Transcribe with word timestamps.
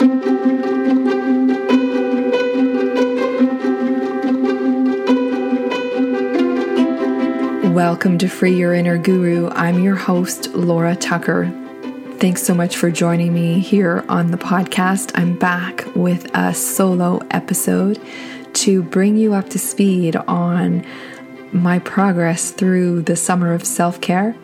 Welcome 0.00 0.20
to 8.18 8.28
Free 8.28 8.54
Your 8.54 8.74
Inner 8.74 8.96
Guru. 8.96 9.48
I'm 9.48 9.82
your 9.82 9.96
host, 9.96 10.54
Laura 10.54 10.94
Tucker. 10.94 11.50
Thanks 12.18 12.44
so 12.44 12.54
much 12.54 12.76
for 12.76 12.92
joining 12.92 13.34
me 13.34 13.58
here 13.58 14.04
on 14.08 14.30
the 14.30 14.36
podcast. 14.36 15.10
I'm 15.16 15.36
back 15.36 15.84
with 15.96 16.30
a 16.32 16.54
solo 16.54 17.20
episode 17.32 18.00
to 18.52 18.84
bring 18.84 19.16
you 19.16 19.34
up 19.34 19.50
to 19.50 19.58
speed 19.58 20.14
on 20.14 20.86
my 21.50 21.80
progress 21.80 22.52
through 22.52 23.02
the 23.02 23.16
summer 23.16 23.52
of 23.52 23.66
self 23.66 24.00
care. 24.00 24.36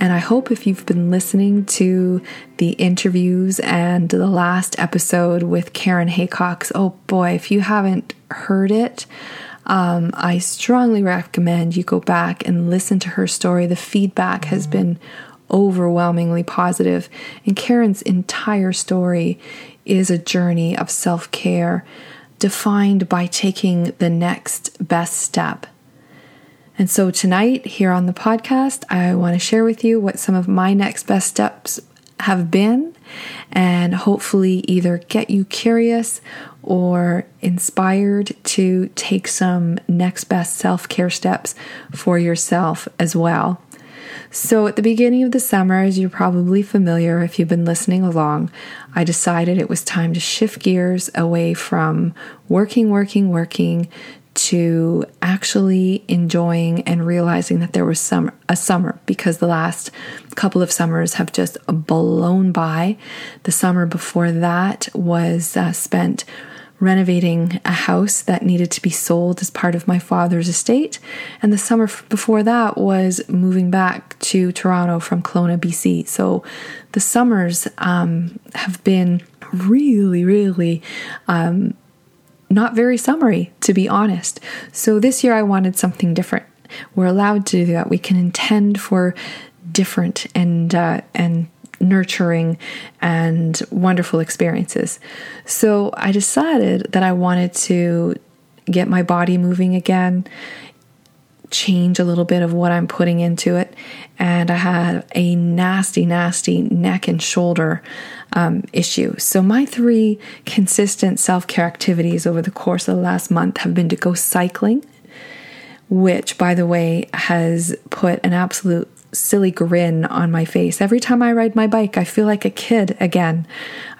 And 0.00 0.14
I 0.14 0.18
hope 0.18 0.50
if 0.50 0.66
you've 0.66 0.86
been 0.86 1.10
listening 1.10 1.66
to 1.66 2.22
the 2.56 2.70
interviews 2.70 3.60
and 3.60 4.08
the 4.08 4.26
last 4.26 4.78
episode 4.78 5.42
with 5.42 5.74
Karen 5.74 6.08
Haycox, 6.08 6.72
oh 6.74 6.96
boy, 7.06 7.32
if 7.32 7.50
you 7.50 7.60
haven't 7.60 8.14
heard 8.30 8.70
it, 8.70 9.04
um, 9.66 10.10
I 10.14 10.38
strongly 10.38 11.02
recommend 11.02 11.76
you 11.76 11.84
go 11.84 12.00
back 12.00 12.48
and 12.48 12.70
listen 12.70 12.98
to 13.00 13.10
her 13.10 13.26
story. 13.26 13.66
The 13.66 13.76
feedback 13.76 14.46
has 14.46 14.66
been 14.66 14.98
overwhelmingly 15.50 16.44
positive, 16.44 17.10
and 17.44 17.54
Karen's 17.54 18.00
entire 18.02 18.72
story 18.72 19.38
is 19.84 20.10
a 20.10 20.16
journey 20.16 20.76
of 20.76 20.90
self 20.90 21.30
care 21.30 21.84
defined 22.38 23.06
by 23.08 23.26
taking 23.26 23.92
the 23.98 24.08
next 24.08 24.86
best 24.86 25.18
step. 25.18 25.66
And 26.80 26.88
so 26.88 27.10
tonight, 27.10 27.66
here 27.66 27.90
on 27.90 28.06
the 28.06 28.14
podcast, 28.14 28.84
I 28.88 29.14
want 29.14 29.34
to 29.34 29.38
share 29.38 29.64
with 29.64 29.84
you 29.84 30.00
what 30.00 30.18
some 30.18 30.34
of 30.34 30.48
my 30.48 30.72
next 30.72 31.06
best 31.06 31.28
steps 31.28 31.78
have 32.20 32.50
been 32.50 32.96
and 33.52 33.94
hopefully 33.94 34.64
either 34.66 34.96
get 34.96 35.28
you 35.28 35.44
curious 35.44 36.22
or 36.62 37.26
inspired 37.42 38.34
to 38.44 38.88
take 38.94 39.28
some 39.28 39.78
next 39.88 40.24
best 40.24 40.56
self 40.56 40.88
care 40.88 41.10
steps 41.10 41.54
for 41.94 42.18
yourself 42.18 42.88
as 42.98 43.14
well. 43.14 43.60
So, 44.30 44.66
at 44.66 44.76
the 44.76 44.82
beginning 44.82 45.22
of 45.22 45.32
the 45.32 45.40
summer, 45.40 45.82
as 45.82 45.98
you're 45.98 46.08
probably 46.08 46.62
familiar 46.62 47.22
if 47.22 47.38
you've 47.38 47.48
been 47.48 47.66
listening 47.66 48.04
along, 48.04 48.50
I 48.94 49.04
decided 49.04 49.58
it 49.58 49.68
was 49.68 49.84
time 49.84 50.14
to 50.14 50.20
shift 50.20 50.62
gears 50.62 51.10
away 51.14 51.52
from 51.52 52.14
working, 52.48 52.88
working, 52.88 53.28
working 53.28 53.88
to 54.40 55.04
actually 55.20 56.02
enjoying 56.08 56.80
and 56.82 57.06
realizing 57.06 57.60
that 57.60 57.74
there 57.74 57.84
was 57.84 58.00
some 58.00 58.32
a 58.48 58.56
summer 58.56 58.98
because 59.04 59.36
the 59.36 59.46
last 59.46 59.90
couple 60.34 60.62
of 60.62 60.72
summers 60.72 61.14
have 61.14 61.30
just 61.30 61.58
blown 61.66 62.50
by. 62.50 62.96
The 63.42 63.52
summer 63.52 63.84
before 63.84 64.32
that 64.32 64.88
was 64.94 65.58
uh, 65.58 65.72
spent 65.72 66.24
renovating 66.78 67.60
a 67.66 67.72
house 67.72 68.22
that 68.22 68.42
needed 68.42 68.70
to 68.70 68.80
be 68.80 68.88
sold 68.88 69.42
as 69.42 69.50
part 69.50 69.74
of 69.74 69.86
my 69.86 69.98
father's 69.98 70.48
estate. 70.48 70.98
And 71.42 71.52
the 71.52 71.58
summer 71.58 71.90
before 72.08 72.42
that 72.42 72.78
was 72.78 73.20
moving 73.28 73.70
back 73.70 74.18
to 74.20 74.52
Toronto 74.52 74.98
from 75.00 75.22
Kelowna, 75.22 75.58
BC. 75.58 76.08
So 76.08 76.42
the 76.92 77.00
summers 77.00 77.68
um, 77.76 78.40
have 78.54 78.82
been 78.84 79.22
really, 79.52 80.24
really 80.24 80.82
um, 81.28 81.74
not 82.50 82.74
very 82.74 82.96
summery, 82.96 83.52
to 83.60 83.72
be 83.72 83.88
honest. 83.88 84.40
So 84.72 84.98
this 84.98 85.22
year 85.22 85.32
I 85.34 85.42
wanted 85.42 85.76
something 85.76 86.12
different. 86.12 86.46
We're 86.94 87.06
allowed 87.06 87.46
to 87.46 87.64
do 87.64 87.72
that. 87.72 87.88
We 87.88 87.98
can 87.98 88.16
intend 88.16 88.80
for 88.80 89.14
different 89.70 90.26
and 90.34 90.74
uh, 90.74 91.00
and 91.14 91.48
nurturing 91.80 92.58
and 93.00 93.60
wonderful 93.70 94.20
experiences. 94.20 95.00
So 95.46 95.90
I 95.94 96.12
decided 96.12 96.92
that 96.92 97.02
I 97.02 97.12
wanted 97.12 97.54
to 97.54 98.16
get 98.66 98.86
my 98.88 99.02
body 99.02 99.38
moving 99.38 99.74
again, 99.74 100.26
change 101.50 101.98
a 101.98 102.04
little 102.04 102.24
bit 102.26 102.42
of 102.42 102.52
what 102.52 102.70
I'm 102.70 102.86
putting 102.86 103.20
into 103.20 103.56
it. 103.56 103.74
And 104.18 104.50
I 104.50 104.56
had 104.56 105.06
a 105.14 105.34
nasty, 105.34 106.04
nasty 106.04 106.62
neck 106.62 107.08
and 107.08 107.20
shoulder 107.20 107.82
um, 108.32 108.64
issue. 108.72 109.14
So, 109.18 109.42
my 109.42 109.66
three 109.66 110.18
consistent 110.46 111.18
self 111.18 111.46
care 111.46 111.64
activities 111.66 112.26
over 112.26 112.42
the 112.42 112.50
course 112.50 112.88
of 112.88 112.96
the 112.96 113.02
last 113.02 113.30
month 113.30 113.58
have 113.58 113.74
been 113.74 113.88
to 113.88 113.96
go 113.96 114.14
cycling, 114.14 114.84
which, 115.88 116.38
by 116.38 116.54
the 116.54 116.66
way, 116.66 117.08
has 117.14 117.74
put 117.90 118.20
an 118.24 118.32
absolute 118.32 118.88
silly 119.12 119.50
grin 119.50 120.04
on 120.04 120.30
my 120.30 120.44
face. 120.44 120.80
Every 120.80 121.00
time 121.00 121.22
I 121.22 121.32
ride 121.32 121.56
my 121.56 121.66
bike, 121.66 121.96
I 121.96 122.04
feel 122.04 122.26
like 122.26 122.44
a 122.44 122.50
kid 122.50 122.96
again. 123.00 123.46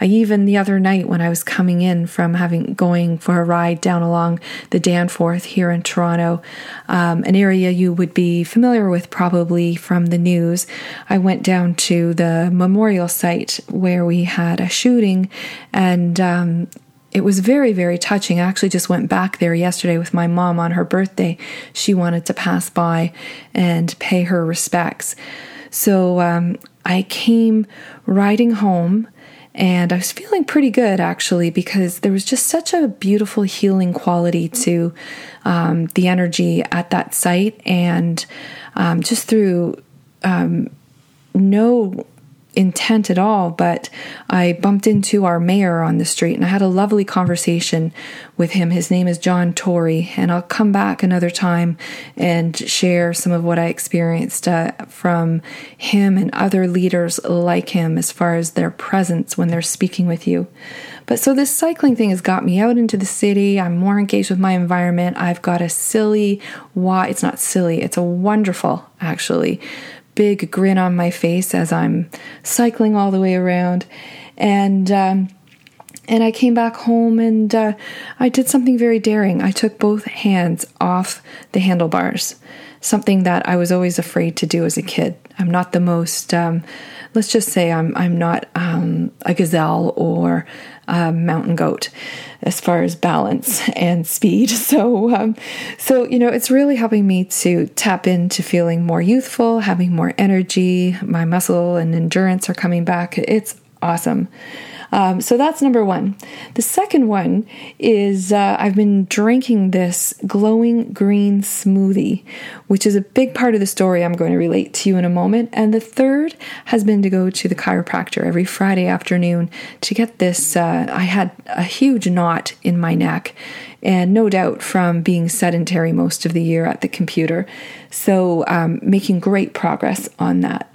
I 0.00 0.06
even 0.06 0.44
the 0.44 0.56
other 0.56 0.78
night 0.78 1.08
when 1.08 1.20
I 1.20 1.28
was 1.28 1.42
coming 1.42 1.82
in 1.82 2.06
from 2.06 2.34
having 2.34 2.74
going 2.74 3.18
for 3.18 3.40
a 3.40 3.44
ride 3.44 3.80
down 3.80 4.02
along 4.02 4.40
the 4.70 4.80
Danforth 4.80 5.44
here 5.44 5.70
in 5.70 5.82
Toronto, 5.82 6.42
um, 6.88 7.24
an 7.24 7.36
area 7.36 7.70
you 7.70 7.92
would 7.92 8.14
be 8.14 8.44
familiar 8.44 8.88
with 8.88 9.10
probably 9.10 9.74
from 9.74 10.06
the 10.06 10.18
news, 10.18 10.66
I 11.08 11.18
went 11.18 11.42
down 11.42 11.74
to 11.76 12.14
the 12.14 12.50
memorial 12.52 13.08
site 13.08 13.60
where 13.68 14.04
we 14.04 14.24
had 14.24 14.60
a 14.60 14.68
shooting 14.68 15.28
and 15.72 16.20
um, 16.20 16.68
it 17.12 17.22
was 17.22 17.40
very, 17.40 17.72
very 17.72 17.98
touching. 17.98 18.38
I 18.38 18.44
actually 18.44 18.68
just 18.68 18.88
went 18.88 19.08
back 19.08 19.38
there 19.38 19.54
yesterday 19.54 19.98
with 19.98 20.14
my 20.14 20.26
mom 20.26 20.60
on 20.60 20.72
her 20.72 20.84
birthday. 20.84 21.36
She 21.72 21.92
wanted 21.92 22.24
to 22.26 22.34
pass 22.34 22.70
by 22.70 23.12
and 23.52 23.98
pay 23.98 24.22
her 24.24 24.44
respects. 24.44 25.16
So 25.70 26.20
um, 26.20 26.56
I 26.84 27.02
came 27.02 27.66
riding 28.06 28.52
home 28.52 29.08
and 29.54 29.92
I 29.92 29.96
was 29.96 30.12
feeling 30.12 30.44
pretty 30.44 30.70
good 30.70 31.00
actually 31.00 31.50
because 31.50 32.00
there 32.00 32.12
was 32.12 32.24
just 32.24 32.46
such 32.46 32.72
a 32.72 32.86
beautiful 32.86 33.42
healing 33.42 33.92
quality 33.92 34.48
to 34.48 34.94
um, 35.44 35.86
the 35.88 36.06
energy 36.06 36.62
at 36.70 36.90
that 36.90 37.14
site 37.14 37.60
and 37.66 38.24
um, 38.76 39.02
just 39.02 39.26
through 39.26 39.82
um, 40.22 40.70
no 41.34 42.06
intent 42.60 43.10
at 43.10 43.18
all, 43.18 43.50
but 43.50 43.90
I 44.28 44.52
bumped 44.52 44.86
into 44.86 45.24
our 45.24 45.40
mayor 45.40 45.80
on 45.80 45.98
the 45.98 46.04
street 46.04 46.34
and 46.34 46.44
I 46.44 46.48
had 46.48 46.62
a 46.62 46.68
lovely 46.68 47.04
conversation 47.04 47.92
with 48.36 48.52
him. 48.52 48.70
His 48.70 48.90
name 48.90 49.08
is 49.08 49.18
John 49.18 49.52
Tory, 49.52 50.12
and 50.16 50.30
I'll 50.30 50.42
come 50.42 50.70
back 50.70 51.02
another 51.02 51.30
time 51.30 51.76
and 52.16 52.56
share 52.56 53.12
some 53.12 53.32
of 53.32 53.42
what 53.42 53.58
I 53.58 53.66
experienced 53.66 54.46
uh, 54.46 54.72
from 54.86 55.42
him 55.76 56.16
and 56.16 56.30
other 56.32 56.68
leaders 56.68 57.22
like 57.24 57.70
him 57.70 57.98
as 57.98 58.12
far 58.12 58.36
as 58.36 58.52
their 58.52 58.70
presence 58.70 59.36
when 59.36 59.48
they're 59.48 59.62
speaking 59.62 60.06
with 60.06 60.26
you. 60.26 60.46
But 61.06 61.18
so 61.18 61.34
this 61.34 61.50
cycling 61.50 61.96
thing 61.96 62.10
has 62.10 62.20
got 62.20 62.44
me 62.44 62.60
out 62.60 62.78
into 62.78 62.96
the 62.96 63.06
city. 63.06 63.58
I'm 63.58 63.76
more 63.76 63.98
engaged 63.98 64.30
with 64.30 64.38
my 64.38 64.52
environment. 64.52 65.16
I've 65.16 65.42
got 65.42 65.60
a 65.60 65.68
silly, 65.68 66.40
why 66.74 67.08
it's 67.08 67.22
not 67.22 67.40
silly, 67.40 67.82
it's 67.82 67.96
a 67.96 68.02
wonderful 68.02 68.88
actually 69.00 69.60
big 70.20 70.50
grin 70.50 70.76
on 70.76 70.94
my 70.94 71.10
face 71.10 71.54
as 71.54 71.72
I'm 71.72 72.10
cycling 72.42 72.94
all 72.94 73.10
the 73.10 73.18
way 73.18 73.36
around. 73.36 73.86
And, 74.36 74.90
um, 74.92 75.28
and 76.08 76.22
I 76.22 76.30
came 76.30 76.52
back 76.52 76.76
home 76.76 77.18
and 77.18 77.54
uh, 77.54 77.72
I 78.18 78.28
did 78.28 78.46
something 78.46 78.76
very 78.76 78.98
daring. 78.98 79.40
I 79.40 79.50
took 79.50 79.78
both 79.78 80.04
hands 80.04 80.66
off 80.78 81.22
the 81.52 81.60
handlebars, 81.60 82.34
something 82.82 83.22
that 83.22 83.48
I 83.48 83.56
was 83.56 83.72
always 83.72 83.98
afraid 83.98 84.36
to 84.36 84.46
do 84.46 84.66
as 84.66 84.76
a 84.76 84.82
kid. 84.82 85.16
I'm 85.38 85.50
not 85.50 85.72
the 85.72 85.80
most, 85.80 86.34
um, 86.34 86.64
let's 87.14 87.32
just 87.32 87.48
say, 87.48 87.72
I'm 87.72 87.96
I'm 87.96 88.18
not 88.18 88.46
um, 88.54 89.12
a 89.24 89.32
gazelle 89.32 89.94
or 89.96 90.44
a 90.90 91.12
mountain 91.12 91.56
goat 91.56 91.88
as 92.42 92.60
far 92.60 92.82
as 92.82 92.96
balance 92.96 93.68
and 93.70 94.06
speed. 94.06 94.50
So, 94.70 95.12
um, 95.12 95.34
so 95.78 96.04
you 96.04 96.18
know, 96.18 96.28
it's 96.28 96.48
really 96.48 96.76
helping 96.76 97.04
me 97.04 97.24
to 97.24 97.66
tap 97.68 98.06
into 98.06 98.42
feeling 98.42 98.84
more 98.84 99.02
youthful, 99.02 99.60
having 99.60 99.92
more 99.94 100.14
energy. 100.16 100.96
My 101.02 101.24
muscle 101.24 101.76
and 101.76 101.92
endurance 101.92 102.48
are 102.48 102.54
coming 102.54 102.84
back. 102.84 103.18
It's 103.18 103.60
awesome. 103.82 104.28
Um, 104.92 105.20
so 105.20 105.36
that's 105.36 105.62
number 105.62 105.84
one. 105.84 106.16
The 106.54 106.62
second 106.62 107.08
one 107.08 107.46
is 107.78 108.32
uh, 108.32 108.56
I've 108.58 108.74
been 108.74 109.04
drinking 109.06 109.70
this 109.70 110.14
glowing 110.26 110.92
green 110.92 111.42
smoothie, 111.42 112.24
which 112.66 112.86
is 112.86 112.96
a 112.96 113.00
big 113.00 113.34
part 113.34 113.54
of 113.54 113.60
the 113.60 113.66
story 113.66 114.04
I'm 114.04 114.14
going 114.14 114.32
to 114.32 114.38
relate 114.38 114.74
to 114.74 114.88
you 114.88 114.96
in 114.96 115.04
a 115.04 115.10
moment. 115.10 115.50
And 115.52 115.72
the 115.72 115.80
third 115.80 116.34
has 116.66 116.84
been 116.84 117.02
to 117.02 117.10
go 117.10 117.30
to 117.30 117.48
the 117.48 117.54
chiropractor 117.54 118.24
every 118.24 118.44
Friday 118.44 118.86
afternoon 118.86 119.50
to 119.82 119.94
get 119.94 120.18
this. 120.18 120.56
Uh, 120.56 120.86
I 120.90 121.02
had 121.02 121.30
a 121.46 121.62
huge 121.62 122.08
knot 122.08 122.54
in 122.62 122.78
my 122.78 122.94
neck 122.94 123.34
and 123.82 124.12
no 124.12 124.28
doubt 124.28 124.62
from 124.62 125.02
being 125.02 125.28
sedentary 125.28 125.92
most 125.92 126.26
of 126.26 126.32
the 126.32 126.42
year 126.42 126.66
at 126.66 126.80
the 126.80 126.88
computer. 126.88 127.46
So, 127.90 128.44
um, 128.46 128.78
making 128.82 129.20
great 129.20 129.54
progress 129.54 130.08
on 130.18 130.40
that. 130.40 130.69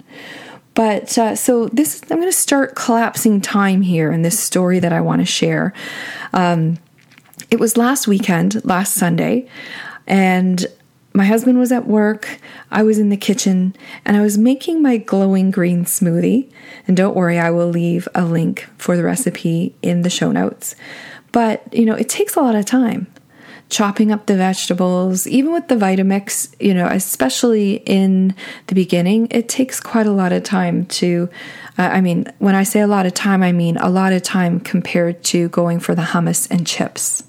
But 0.76 1.16
uh, 1.16 1.34
so 1.34 1.68
this, 1.68 2.02
I'm 2.02 2.18
going 2.18 2.28
to 2.28 2.32
start 2.32 2.76
collapsing 2.76 3.40
time 3.40 3.80
here 3.80 4.12
in 4.12 4.20
this 4.20 4.38
story 4.38 4.78
that 4.78 4.92
I 4.92 5.00
want 5.00 5.22
to 5.22 5.26
share. 5.26 5.72
Um, 6.34 6.78
it 7.50 7.58
was 7.58 7.78
last 7.78 8.06
weekend, 8.06 8.62
last 8.64 8.92
Sunday, 8.92 9.48
and 10.06 10.66
my 11.14 11.24
husband 11.24 11.58
was 11.58 11.72
at 11.72 11.86
work, 11.86 12.38
I 12.70 12.82
was 12.82 12.98
in 12.98 13.08
the 13.08 13.16
kitchen, 13.16 13.74
and 14.04 14.18
I 14.18 14.20
was 14.20 14.36
making 14.36 14.82
my 14.82 14.98
glowing 14.98 15.50
green 15.50 15.86
smoothie. 15.86 16.52
And 16.86 16.94
don't 16.94 17.16
worry, 17.16 17.38
I 17.38 17.50
will 17.50 17.68
leave 17.68 18.06
a 18.14 18.26
link 18.26 18.68
for 18.76 18.98
the 18.98 19.02
recipe 19.02 19.74
in 19.80 20.02
the 20.02 20.10
show 20.10 20.30
notes. 20.30 20.76
But, 21.32 21.72
you 21.72 21.86
know, 21.86 21.94
it 21.94 22.10
takes 22.10 22.36
a 22.36 22.42
lot 22.42 22.54
of 22.54 22.66
time 22.66 23.06
chopping 23.68 24.12
up 24.12 24.26
the 24.26 24.36
vegetables, 24.36 25.26
even 25.26 25.52
with 25.52 25.68
the 25.68 25.74
Vitamix, 25.74 26.54
you 26.60 26.74
know, 26.74 26.86
especially 26.86 27.82
in 27.86 28.34
the 28.68 28.74
beginning, 28.74 29.28
it 29.30 29.48
takes 29.48 29.80
quite 29.80 30.06
a 30.06 30.12
lot 30.12 30.32
of 30.32 30.42
time 30.42 30.86
to. 30.86 31.28
Uh, 31.78 31.82
I 31.82 32.00
mean, 32.00 32.32
when 32.38 32.54
I 32.54 32.62
say 32.62 32.80
a 32.80 32.86
lot 32.86 33.04
of 33.04 33.12
time, 33.12 33.42
I 33.42 33.52
mean 33.52 33.76
a 33.76 33.90
lot 33.90 34.12
of 34.12 34.22
time 34.22 34.60
compared 34.60 35.22
to 35.24 35.48
going 35.50 35.78
for 35.78 35.94
the 35.94 36.02
hummus 36.02 36.50
and 36.50 36.66
chips 36.66 37.25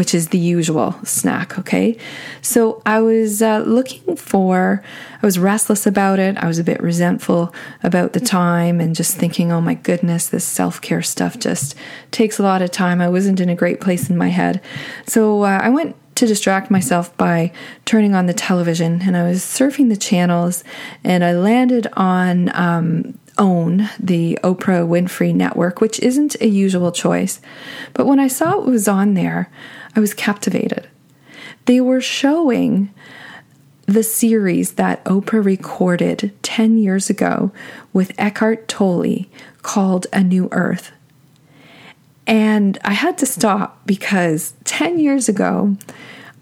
which 0.00 0.14
is 0.14 0.28
the 0.28 0.38
usual 0.38 0.98
snack. 1.04 1.58
Okay. 1.58 1.94
So 2.40 2.80
I 2.86 3.00
was 3.00 3.42
uh, 3.42 3.58
looking 3.58 4.16
for, 4.16 4.82
I 5.22 5.26
was 5.26 5.38
restless 5.38 5.86
about 5.86 6.18
it. 6.18 6.38
I 6.38 6.46
was 6.46 6.58
a 6.58 6.64
bit 6.64 6.82
resentful 6.82 7.54
about 7.82 8.14
the 8.14 8.20
time 8.20 8.80
and 8.80 8.96
just 8.96 9.18
thinking, 9.18 9.52
oh 9.52 9.60
my 9.60 9.74
goodness, 9.74 10.26
this 10.26 10.46
self 10.46 10.80
care 10.80 11.02
stuff 11.02 11.38
just 11.38 11.74
takes 12.12 12.38
a 12.38 12.42
lot 12.42 12.62
of 12.62 12.70
time. 12.70 13.02
I 13.02 13.10
wasn't 13.10 13.40
in 13.40 13.50
a 13.50 13.54
great 13.54 13.78
place 13.78 14.08
in 14.08 14.16
my 14.16 14.28
head. 14.28 14.62
So 15.06 15.42
uh, 15.42 15.60
I 15.62 15.68
went 15.68 15.96
to 16.14 16.26
distract 16.26 16.70
myself 16.70 17.14
by 17.18 17.52
turning 17.84 18.14
on 18.14 18.24
the 18.24 18.32
television 18.32 19.02
and 19.02 19.18
I 19.18 19.24
was 19.24 19.42
surfing 19.42 19.90
the 19.90 19.98
channels 19.98 20.64
and 21.04 21.22
I 21.22 21.32
landed 21.32 21.88
on 21.92 22.50
um, 22.56 23.18
OWN 23.36 23.90
the 23.98 24.38
Oprah 24.42 24.86
Winfrey 24.88 25.34
Network, 25.34 25.82
which 25.82 26.00
isn't 26.00 26.36
a 26.40 26.46
usual 26.46 26.90
choice. 26.90 27.40
But 27.92 28.06
when 28.06 28.18
I 28.18 28.28
saw 28.28 28.60
it 28.60 28.66
was 28.66 28.88
on 28.88 29.12
there, 29.12 29.50
I 29.94 30.00
was 30.00 30.14
captivated. 30.14 30.88
They 31.66 31.80
were 31.80 32.00
showing 32.00 32.92
the 33.86 34.02
series 34.02 34.74
that 34.74 35.04
Oprah 35.04 35.44
recorded 35.44 36.32
10 36.42 36.78
years 36.78 37.10
ago 37.10 37.50
with 37.92 38.12
Eckhart 38.18 38.68
Tolle 38.68 39.26
called 39.62 40.06
A 40.12 40.22
New 40.22 40.48
Earth. 40.52 40.92
And 42.26 42.78
I 42.84 42.92
had 42.92 43.18
to 43.18 43.26
stop 43.26 43.84
because 43.86 44.54
10 44.64 45.00
years 45.00 45.28
ago, 45.28 45.76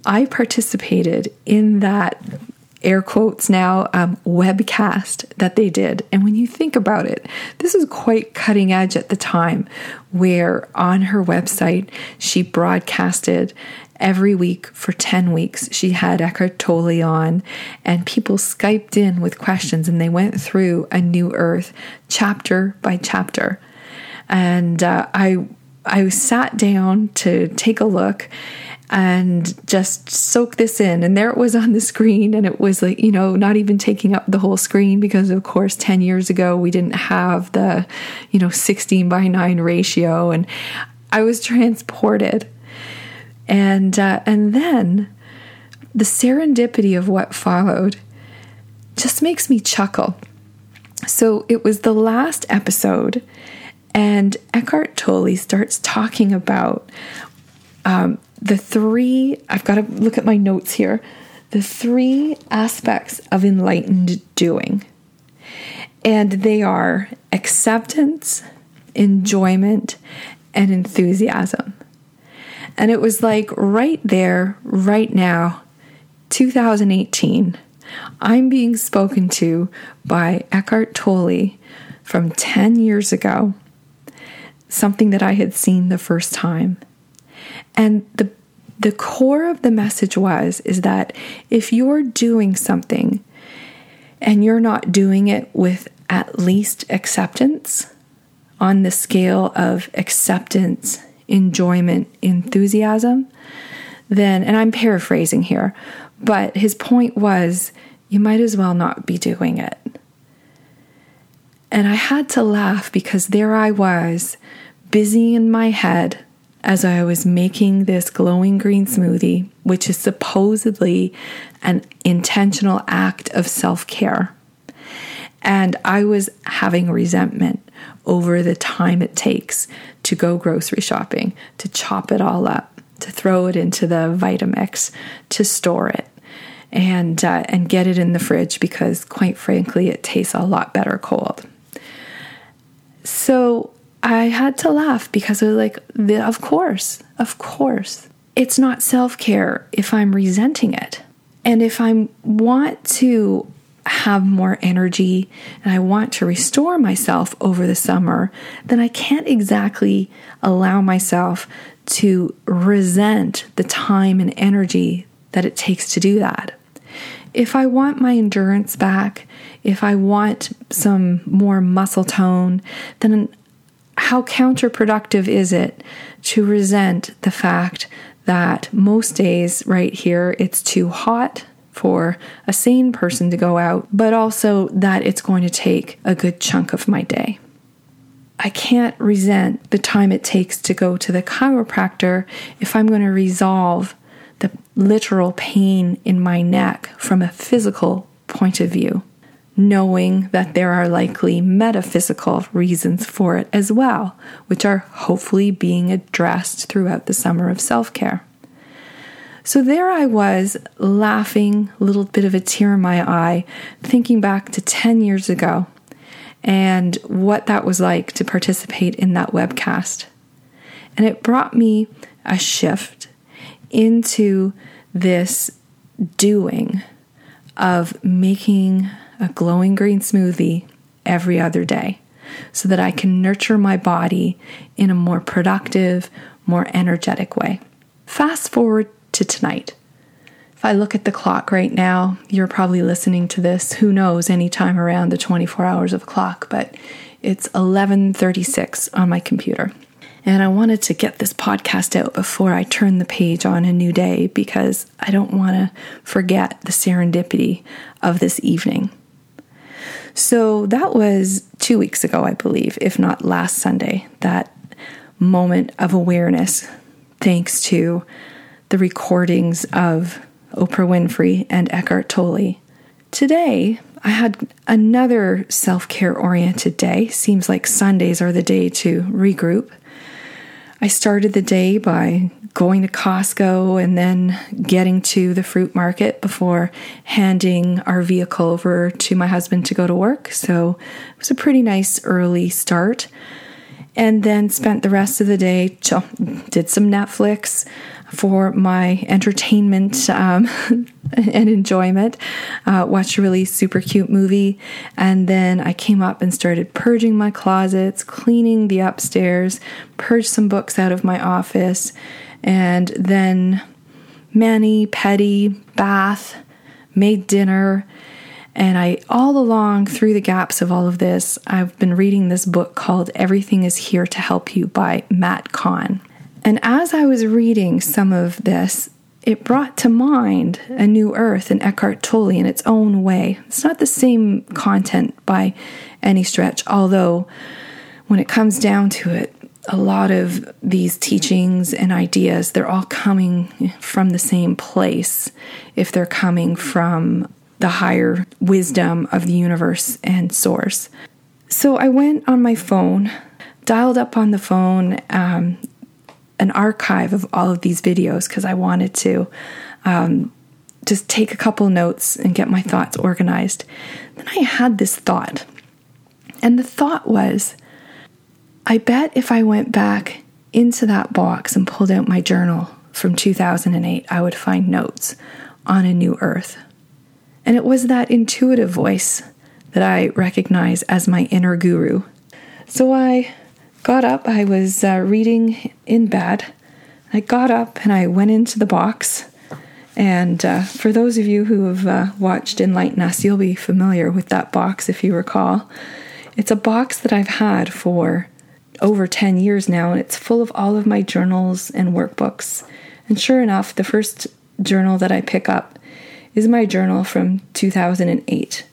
I 0.04 0.26
participated 0.26 1.32
in 1.46 1.80
that 1.80 2.22
air 2.82 3.02
quotes 3.02 3.50
now 3.50 3.88
um, 3.92 4.16
webcast 4.26 5.28
that 5.36 5.56
they 5.56 5.70
did. 5.70 6.06
And 6.12 6.24
when 6.24 6.34
you 6.34 6.46
think 6.46 6.76
about 6.76 7.06
it, 7.06 7.26
this 7.58 7.74
is 7.74 7.84
quite 7.86 8.34
cutting 8.34 8.72
edge 8.72 8.96
at 8.96 9.08
the 9.08 9.16
time, 9.16 9.68
where 10.12 10.68
on 10.74 11.02
her 11.02 11.24
website 11.24 11.90
she 12.18 12.42
broadcasted 12.42 13.52
every 14.00 14.34
week 14.34 14.68
for 14.68 14.92
10 14.92 15.32
weeks. 15.32 15.68
She 15.72 15.90
had 15.90 16.20
Eckhart 16.20 16.58
Tolle 16.58 17.02
on, 17.02 17.42
and 17.84 18.06
people 18.06 18.36
Skyped 18.36 18.96
in 18.96 19.20
with 19.20 19.38
questions, 19.38 19.88
and 19.88 20.00
they 20.00 20.08
went 20.08 20.40
through 20.40 20.86
a 20.90 21.00
new 21.00 21.32
earth 21.34 21.72
chapter 22.08 22.76
by 22.82 22.96
chapter. 22.96 23.60
And 24.28 24.82
uh, 24.82 25.08
I 25.14 25.46
I 25.84 26.08
sat 26.10 26.56
down 26.58 27.08
to 27.14 27.48
take 27.48 27.80
a 27.80 27.86
look 27.86 28.28
and 28.90 29.54
just 29.66 30.08
soak 30.08 30.56
this 30.56 30.80
in. 30.80 31.02
And 31.02 31.16
there 31.16 31.30
it 31.30 31.36
was 31.36 31.54
on 31.54 31.72
the 31.72 31.80
screen, 31.80 32.34
and 32.34 32.46
it 32.46 32.58
was 32.58 32.82
like, 32.82 32.98
you 32.98 33.12
know, 33.12 33.36
not 33.36 33.56
even 33.56 33.78
taking 33.78 34.14
up 34.14 34.24
the 34.26 34.38
whole 34.38 34.56
screen 34.56 35.00
because, 35.00 35.30
of 35.30 35.42
course, 35.42 35.76
10 35.76 36.00
years 36.00 36.30
ago 36.30 36.56
we 36.56 36.70
didn't 36.70 36.94
have 36.94 37.52
the, 37.52 37.86
you 38.30 38.38
know, 38.38 38.48
16 38.48 39.08
by 39.08 39.28
9 39.28 39.60
ratio. 39.60 40.30
And 40.30 40.46
I 41.12 41.22
was 41.22 41.40
transported. 41.40 42.48
And, 43.46 43.98
uh, 43.98 44.20
and 44.26 44.54
then 44.54 45.14
the 45.94 46.04
serendipity 46.04 46.96
of 46.96 47.08
what 47.08 47.34
followed 47.34 47.96
just 48.96 49.22
makes 49.22 49.48
me 49.48 49.60
chuckle. 49.60 50.16
So 51.06 51.46
it 51.48 51.64
was 51.64 51.80
the 51.80 51.94
last 51.94 52.44
episode, 52.48 53.22
and 53.94 54.36
Eckhart 54.52 54.96
Tolle 54.96 55.36
starts 55.36 55.78
talking 55.82 56.32
about 56.32 56.90
um, 57.84 58.18
the 58.40 58.56
three, 58.56 59.40
I've 59.48 59.64
got 59.64 59.76
to 59.76 59.82
look 59.82 60.18
at 60.18 60.24
my 60.24 60.36
notes 60.36 60.72
here, 60.72 61.00
the 61.50 61.62
three 61.62 62.36
aspects 62.50 63.20
of 63.32 63.44
enlightened 63.44 64.22
doing. 64.34 64.84
And 66.04 66.32
they 66.32 66.62
are 66.62 67.08
acceptance, 67.32 68.42
enjoyment, 68.94 69.96
and 70.54 70.70
enthusiasm. 70.70 71.74
And 72.76 72.90
it 72.90 73.00
was 73.00 73.22
like 73.22 73.50
right 73.56 74.00
there, 74.04 74.56
right 74.62 75.12
now, 75.12 75.62
2018, 76.30 77.58
I'm 78.20 78.48
being 78.48 78.76
spoken 78.76 79.28
to 79.30 79.68
by 80.04 80.44
Eckhart 80.52 80.94
Tolle 80.94 81.52
from 82.02 82.30
10 82.30 82.76
years 82.76 83.12
ago, 83.12 83.54
something 84.68 85.10
that 85.10 85.22
I 85.22 85.32
had 85.32 85.54
seen 85.54 85.88
the 85.88 85.98
first 85.98 86.34
time. 86.34 86.76
And 87.76 88.08
the 88.14 88.30
the 88.80 88.92
core 88.92 89.48
of 89.50 89.62
the 89.62 89.70
message 89.70 90.16
was 90.16 90.60
is 90.60 90.82
that 90.82 91.12
if 91.50 91.72
you're 91.72 92.02
doing 92.02 92.54
something 92.54 93.24
and 94.20 94.44
you're 94.44 94.60
not 94.60 94.92
doing 94.92 95.28
it 95.28 95.50
with 95.52 95.88
at 96.08 96.38
least 96.38 96.84
acceptance 96.88 97.92
on 98.60 98.82
the 98.82 98.90
scale 98.90 99.52
of 99.56 99.90
acceptance, 99.94 101.02
enjoyment, 101.26 102.08
enthusiasm, 102.22 103.28
then, 104.08 104.42
and 104.42 104.56
I'm 104.56 104.72
paraphrasing 104.72 105.42
here, 105.42 105.74
but 106.20 106.56
his 106.56 106.74
point 106.74 107.16
was 107.16 107.72
you 108.08 108.20
might 108.20 108.40
as 108.40 108.56
well 108.56 108.74
not 108.74 109.06
be 109.06 109.18
doing 109.18 109.58
it. 109.58 109.76
And 111.70 111.86
I 111.86 111.94
had 111.94 112.28
to 112.30 112.42
laugh 112.42 112.90
because 112.90 113.28
there 113.28 113.54
I 113.54 113.70
was, 113.70 114.36
busy 114.90 115.34
in 115.34 115.50
my 115.50 115.70
head 115.70 116.24
as 116.64 116.84
I 116.84 117.04
was 117.04 117.24
making 117.24 117.84
this 117.84 118.10
glowing 118.10 118.58
green 118.58 118.86
smoothie, 118.86 119.48
which 119.62 119.88
is 119.88 119.96
supposedly 119.96 121.12
an 121.62 121.84
intentional 122.04 122.82
act 122.86 123.30
of 123.30 123.46
self 123.46 123.86
care. 123.86 124.34
And 125.42 125.76
I 125.84 126.04
was 126.04 126.28
having 126.44 126.90
resentment 126.90 127.60
over 128.04 128.42
the 128.42 128.56
time 128.56 129.02
it 129.02 129.14
takes 129.14 129.68
to 130.02 130.16
go 130.16 130.36
grocery 130.36 130.80
shopping, 130.80 131.34
to 131.58 131.68
chop 131.68 132.10
it 132.10 132.20
all 132.20 132.48
up, 132.48 132.80
to 133.00 133.10
throw 133.10 133.46
it 133.46 133.54
into 133.54 133.86
the 133.86 134.16
Vitamix, 134.18 134.90
to 135.28 135.44
store 135.44 135.88
it, 135.88 136.08
and 136.72 137.24
uh, 137.24 137.44
and 137.48 137.68
get 137.68 137.86
it 137.86 137.98
in 137.98 138.12
the 138.12 138.18
fridge 138.18 138.58
because, 138.60 139.04
quite 139.04 139.36
frankly, 139.38 139.88
it 139.88 140.02
tastes 140.02 140.34
a 140.34 140.42
lot 140.42 140.74
better 140.74 140.98
cold. 140.98 141.46
So 143.04 143.70
I 144.02 144.24
had 144.24 144.56
to 144.58 144.70
laugh 144.70 145.10
because 145.10 145.42
I 145.42 145.46
was 145.46 145.56
like, 145.56 145.78
of 146.10 146.40
course, 146.40 147.02
of 147.18 147.38
course. 147.38 148.08
It's 148.36 148.58
not 148.58 148.82
self 148.82 149.18
care 149.18 149.66
if 149.72 149.92
I'm 149.92 150.14
resenting 150.14 150.72
it. 150.72 151.02
And 151.44 151.62
if 151.62 151.80
I 151.80 152.08
want 152.22 152.84
to 152.84 153.50
have 153.86 154.24
more 154.24 154.58
energy 154.62 155.28
and 155.64 155.72
I 155.72 155.78
want 155.78 156.12
to 156.14 156.26
restore 156.26 156.78
myself 156.78 157.34
over 157.40 157.66
the 157.66 157.74
summer, 157.74 158.30
then 158.64 158.80
I 158.80 158.88
can't 158.88 159.26
exactly 159.26 160.10
allow 160.42 160.80
myself 160.80 161.48
to 161.86 162.34
resent 162.44 163.46
the 163.56 163.64
time 163.64 164.20
and 164.20 164.32
energy 164.36 165.06
that 165.32 165.44
it 165.44 165.56
takes 165.56 165.92
to 165.94 166.00
do 166.00 166.18
that. 166.18 166.52
If 167.34 167.56
I 167.56 167.66
want 167.66 168.00
my 168.00 168.16
endurance 168.16 168.76
back, 168.76 169.26
if 169.62 169.82
I 169.82 169.94
want 169.94 170.50
some 170.70 171.22
more 171.26 171.60
muscle 171.60 172.04
tone, 172.04 172.62
then 173.00 173.28
how 173.98 174.22
counterproductive 174.22 175.28
is 175.28 175.52
it 175.52 175.82
to 176.22 176.44
resent 176.44 177.10
the 177.22 177.30
fact 177.30 177.88
that 178.24 178.68
most 178.72 179.12
days 179.12 179.66
right 179.66 179.92
here 179.92 180.36
it's 180.38 180.62
too 180.62 180.88
hot 180.88 181.44
for 181.72 182.18
a 182.46 182.52
sane 182.52 182.90
person 182.92 183.30
to 183.30 183.36
go 183.36 183.56
out, 183.56 183.86
but 183.92 184.12
also 184.12 184.68
that 184.68 185.06
it's 185.06 185.22
going 185.22 185.42
to 185.42 185.50
take 185.50 185.98
a 186.04 186.14
good 186.14 186.40
chunk 186.40 186.72
of 186.72 186.88
my 186.88 187.02
day. 187.02 187.38
I 188.40 188.50
can't 188.50 188.98
resent 188.98 189.70
the 189.70 189.78
time 189.78 190.12
it 190.12 190.24
takes 190.24 190.60
to 190.62 190.74
go 190.74 190.96
to 190.96 191.12
the 191.12 191.22
chiropractor 191.22 192.24
if 192.60 192.74
I'm 192.74 192.86
going 192.86 193.02
to 193.02 193.10
resolve 193.10 193.94
the 194.40 194.50
literal 194.76 195.32
pain 195.32 196.00
in 196.04 196.20
my 196.20 196.42
neck 196.42 196.88
from 196.98 197.22
a 197.22 197.28
physical 197.28 198.08
point 198.26 198.60
of 198.60 198.70
view 198.70 199.02
knowing 199.58 200.28
that 200.28 200.54
there 200.54 200.70
are 200.70 200.88
likely 200.88 201.40
metaphysical 201.40 202.46
reasons 202.52 203.04
for 203.04 203.36
it 203.36 203.48
as 203.52 203.72
well, 203.72 204.16
which 204.46 204.64
are 204.64 204.78
hopefully 204.78 205.50
being 205.50 205.90
addressed 205.90 206.68
throughout 206.68 207.06
the 207.06 207.12
summer 207.12 207.50
of 207.50 207.60
self 207.60 207.92
care. 207.92 208.24
So 209.42 209.62
there 209.62 209.90
I 209.90 210.06
was, 210.06 210.56
laughing, 210.78 211.70
a 211.80 211.84
little 211.84 212.04
bit 212.04 212.24
of 212.24 212.34
a 212.34 212.40
tear 212.40 212.74
in 212.74 212.80
my 212.80 213.02
eye, 213.02 213.44
thinking 213.82 214.20
back 214.20 214.52
to 214.52 214.60
10 214.60 215.00
years 215.00 215.28
ago 215.28 215.66
and 216.44 216.96
what 217.06 217.46
that 217.46 217.64
was 217.64 217.80
like 217.80 218.12
to 218.12 218.24
participate 218.24 218.94
in 218.94 219.14
that 219.14 219.32
webcast. 219.32 220.06
And 220.96 221.04
it 221.04 221.22
brought 221.22 221.54
me 221.54 221.88
a 222.24 222.38
shift 222.38 223.08
into 223.70 224.52
this 224.94 225.50
doing 226.16 226.82
of 227.56 228.02
making 228.04 228.88
a 229.20 229.28
glowing 229.28 229.74
green 229.74 230.00
smoothie 230.00 230.64
every 231.04 231.40
other 231.40 231.64
day 231.64 231.98
so 232.52 232.68
that 232.68 232.80
I 232.80 232.90
can 232.90 233.22
nurture 233.22 233.58
my 233.58 233.76
body 233.76 234.38
in 234.76 234.90
a 234.90 234.94
more 234.94 235.20
productive, 235.20 236.10
more 236.46 236.66
energetic 236.74 237.36
way. 237.36 237.60
Fast 238.06 238.50
forward 238.50 238.88
to 239.12 239.24
tonight. 239.24 239.74
If 240.52 240.64
I 240.64 240.72
look 240.72 240.94
at 240.94 241.04
the 241.04 241.12
clock 241.12 241.52
right 241.52 241.72
now, 241.72 242.18
you're 242.28 242.48
probably 242.48 242.82
listening 242.82 243.28
to 243.28 243.40
this, 243.40 243.74
who 243.74 243.92
knows, 243.92 244.28
anytime 244.28 244.78
around 244.78 245.10
the 245.10 245.18
24 245.18 245.64
hours 245.64 245.92
of 245.92 246.06
clock, 246.06 246.48
but 246.50 246.74
it's 247.22 247.48
11:36 247.48 248.88
on 248.92 249.08
my 249.08 249.20
computer. 249.20 249.72
And 250.24 250.42
I 250.42 250.48
wanted 250.48 250.82
to 250.82 250.94
get 250.94 251.20
this 251.20 251.32
podcast 251.32 251.96
out 251.96 252.12
before 252.12 252.52
I 252.52 252.64
turn 252.64 252.98
the 252.98 253.04
page 253.04 253.46
on 253.46 253.64
a 253.64 253.72
new 253.72 253.92
day 253.92 254.26
because 254.26 254.86
I 255.00 255.10
don't 255.10 255.32
want 255.32 255.52
to 255.52 255.70
forget 256.02 256.60
the 256.62 256.72
serendipity 256.72 257.62
of 258.02 258.18
this 258.18 258.40
evening. 258.42 258.90
So 260.14 260.66
that 260.66 260.94
was 260.94 261.44
two 261.58 261.78
weeks 261.78 262.04
ago, 262.04 262.24
I 262.24 262.34
believe, 262.34 262.78
if 262.80 262.98
not 262.98 263.24
last 263.24 263.56
Sunday, 263.56 264.06
that 264.20 264.54
moment 265.18 265.72
of 265.78 265.92
awareness, 265.92 266.68
thanks 267.20 267.60
to 267.64 268.04
the 268.68 268.78
recordings 268.78 269.64
of 269.72 270.24
Oprah 270.52 270.86
Winfrey 270.88 271.46
and 271.50 271.72
Eckhart 271.72 272.08
Tolle. 272.08 272.56
Today, 273.10 273.80
I 274.04 274.10
had 274.10 274.48
another 274.66 275.46
self 275.48 275.88
care 275.88 276.16
oriented 276.16 276.76
day. 276.76 277.08
Seems 277.08 277.48
like 277.48 277.66
Sundays 277.66 278.20
are 278.20 278.32
the 278.32 278.42
day 278.42 278.68
to 278.68 279.02
regroup. 279.02 279.70
I 280.80 280.86
started 280.86 281.32
the 281.32 281.42
day 281.42 281.78
by 281.78 282.30
going 282.54 282.82
to 282.82 282.88
Costco 282.88 283.82
and 283.82 283.98
then 283.98 284.38
getting 284.62 285.02
to 285.02 285.34
the 285.34 285.42
fruit 285.42 285.74
market 285.74 286.20
before 286.20 286.70
handing 287.04 287.80
our 287.80 288.02
vehicle 288.02 288.46
over 288.46 288.90
to 288.90 289.16
my 289.16 289.26
husband 289.26 289.66
to 289.66 289.74
go 289.74 289.88
to 289.88 289.94
work. 289.94 290.30
So 290.30 290.78
it 291.12 291.18
was 291.18 291.30
a 291.32 291.34
pretty 291.34 291.62
nice 291.62 292.02
early 292.04 292.48
start. 292.48 293.08
And 293.96 294.22
then 294.22 294.50
spent 294.50 294.84
the 294.84 294.90
rest 294.90 295.20
of 295.20 295.26
the 295.26 295.36
day, 295.36 295.78
did 296.50 296.68
some 296.68 296.88
Netflix, 296.88 297.66
for 298.10 298.52
my 298.52 299.04
entertainment 299.08 300.08
um, 300.10 300.48
and 301.12 301.48
enjoyment. 301.48 302.16
Uh, 302.66 302.84
watched 302.88 303.18
a 303.18 303.22
really 303.22 303.44
super 303.44 303.80
cute 303.80 304.10
movie, 304.10 304.58
and 304.96 305.28
then 305.28 305.60
I 305.60 305.72
came 305.72 306.02
up 306.02 306.22
and 306.22 306.32
started 306.32 306.74
purging 306.74 307.16
my 307.16 307.30
closets, 307.30 308.02
cleaning 308.02 308.68
the 308.68 308.80
upstairs, 308.80 309.60
purged 309.96 310.28
some 310.28 310.48
books 310.48 310.78
out 310.78 310.92
of 310.92 311.04
my 311.04 311.20
office, 311.20 311.92
and 312.42 312.88
then 312.88 313.62
mani, 314.32 314.86
petty, 314.86 315.48
bath, 315.76 316.36
made 316.94 317.26
dinner. 317.26 317.86
And 318.54 318.76
I, 318.76 318.98
all 319.08 319.38
along 319.38 319.86
through 319.86 320.14
the 320.14 320.20
gaps 320.20 320.60
of 320.60 320.72
all 320.72 320.88
of 320.88 320.98
this, 320.98 321.38
I've 321.46 321.78
been 321.78 321.94
reading 321.94 322.28
this 322.28 322.44
book 322.44 322.74
called 322.74 323.10
Everything 323.14 323.62
is 323.62 323.76
Here 323.76 324.06
to 324.06 324.18
Help 324.18 324.56
You 324.56 324.66
by 324.66 325.04
Matt 325.10 325.52
Kahn. 325.52 326.00
And 326.48 326.58
as 326.62 326.94
I 326.94 327.04
was 327.04 327.26
reading 327.26 327.78
some 327.78 328.10
of 328.10 328.42
this, 328.42 328.88
it 329.22 329.44
brought 329.44 329.76
to 329.76 329.90
mind 329.90 330.58
A 330.70 330.86
New 330.86 331.14
Earth 331.14 331.50
and 331.50 331.62
Eckhart 331.62 332.02
Tolle 332.02 332.30
in 332.30 332.46
its 332.46 332.62
own 332.64 333.02
way. 333.02 333.38
It's 333.46 333.64
not 333.64 333.80
the 333.80 333.84
same 333.84 334.44
content 334.54 335.14
by 335.26 335.52
any 336.02 336.22
stretch, 336.22 336.66
although 336.66 337.28
when 338.06 338.18
it 338.18 338.28
comes 338.28 338.58
down 338.58 338.88
to 338.88 339.10
it, 339.10 339.34
a 339.68 339.76
lot 339.76 340.10
of 340.10 340.50
these 340.62 340.96
teachings 340.96 341.74
and 341.74 341.92
ideas, 341.92 342.52
they're 342.52 342.66
all 342.66 342.84
coming 342.84 343.48
from 343.78 344.08
the 344.08 344.18
same 344.18 344.56
place 344.56 345.30
if 345.76 345.92
they're 345.92 346.06
coming 346.06 346.56
from 346.56 347.30
the 347.58 347.68
higher 347.68 348.26
wisdom 348.40 349.06
of 349.12 349.26
the 349.26 349.34
universe 349.34 349.98
and 350.02 350.32
source. 350.32 350.88
So 351.50 351.76
I 351.76 351.90
went 351.90 352.26
on 352.26 352.40
my 352.40 352.54
phone, 352.54 353.10
dialed 353.66 353.98
up 353.98 354.16
on 354.16 354.30
the 354.30 354.38
phone 354.38 354.98
um, 355.10 355.58
an 356.38 356.50
archive 356.52 357.12
of 357.12 357.26
all 357.32 357.50
of 357.50 357.60
these 357.60 357.82
videos 357.82 358.28
because 358.28 358.44
I 358.44 358.54
wanted 358.54 358.94
to 358.94 359.26
um, 359.84 360.32
just 360.86 361.08
take 361.08 361.32
a 361.32 361.36
couple 361.36 361.68
notes 361.68 362.16
and 362.16 362.34
get 362.34 362.48
my 362.48 362.62
thoughts 362.62 362.96
organized. 362.96 363.64
Then 364.16 364.28
I 364.28 364.40
had 364.40 364.78
this 364.78 364.96
thought, 364.96 365.44
and 366.42 366.58
the 366.58 366.62
thought 366.62 367.08
was 367.08 367.56
I 368.66 368.78
bet 368.78 369.12
if 369.16 369.32
I 369.32 369.42
went 369.42 369.72
back 369.72 370.22
into 370.52 370.86
that 370.86 371.12
box 371.12 371.56
and 371.56 371.66
pulled 371.66 371.90
out 371.90 372.08
my 372.08 372.20
journal 372.20 372.68
from 372.92 373.14
2008, 373.14 374.06
I 374.10 374.20
would 374.20 374.34
find 374.34 374.68
notes 374.68 375.16
on 375.66 375.84
a 375.84 375.94
new 375.94 376.18
earth. 376.20 376.58
And 377.46 377.56
it 377.56 377.64
was 377.64 377.86
that 377.86 378.10
intuitive 378.10 378.68
voice 378.68 379.22
that 379.70 379.82
I 379.82 380.08
recognize 380.08 380.82
as 380.82 381.08
my 381.08 381.22
inner 381.30 381.56
guru. 381.56 382.02
So 382.66 382.92
I 382.92 383.34
got 383.82 384.04
up. 384.04 384.28
I 384.28 384.44
was 384.44 384.84
uh, 384.84 385.04
reading 385.06 385.72
in 385.86 386.06
bed. 386.06 386.52
I 387.12 387.20
got 387.20 387.50
up 387.50 387.82
and 387.82 387.92
I 387.92 388.06
went 388.06 388.30
into 388.30 388.58
the 388.58 388.66
box. 388.66 389.24
And 389.96 390.44
uh, 390.44 390.62
for 390.62 390.92
those 390.92 391.18
of 391.18 391.26
you 391.26 391.46
who 391.46 391.64
have 391.64 391.86
uh, 391.86 392.06
watched 392.18 392.60
Enlighten 392.60 393.02
Us, 393.02 393.24
you'll 393.24 393.36
be 393.36 393.54
familiar 393.54 394.10
with 394.10 394.28
that 394.28 394.52
box 394.52 394.88
if 394.88 395.02
you 395.02 395.14
recall. 395.14 395.68
It's 396.36 396.52
a 396.52 396.56
box 396.56 397.00
that 397.00 397.12
I've 397.12 397.28
had 397.28 397.72
for 397.72 398.28
over 398.80 399.08
10 399.08 399.38
years 399.38 399.68
now, 399.68 399.90
and 399.90 400.00
it's 400.00 400.16
full 400.16 400.40
of 400.40 400.52
all 400.54 400.76
of 400.76 400.86
my 400.86 401.02
journals 401.02 401.70
and 401.70 401.94
workbooks. 401.94 402.64
And 403.08 403.18
sure 403.18 403.42
enough, 403.42 403.74
the 403.74 403.82
first 403.82 404.28
journal 404.62 404.98
that 404.98 405.10
I 405.10 405.20
pick 405.20 405.48
up 405.48 405.78
is 406.34 406.46
my 406.46 406.64
journal 406.64 407.02
from 407.02 407.40
2008. 407.54 408.64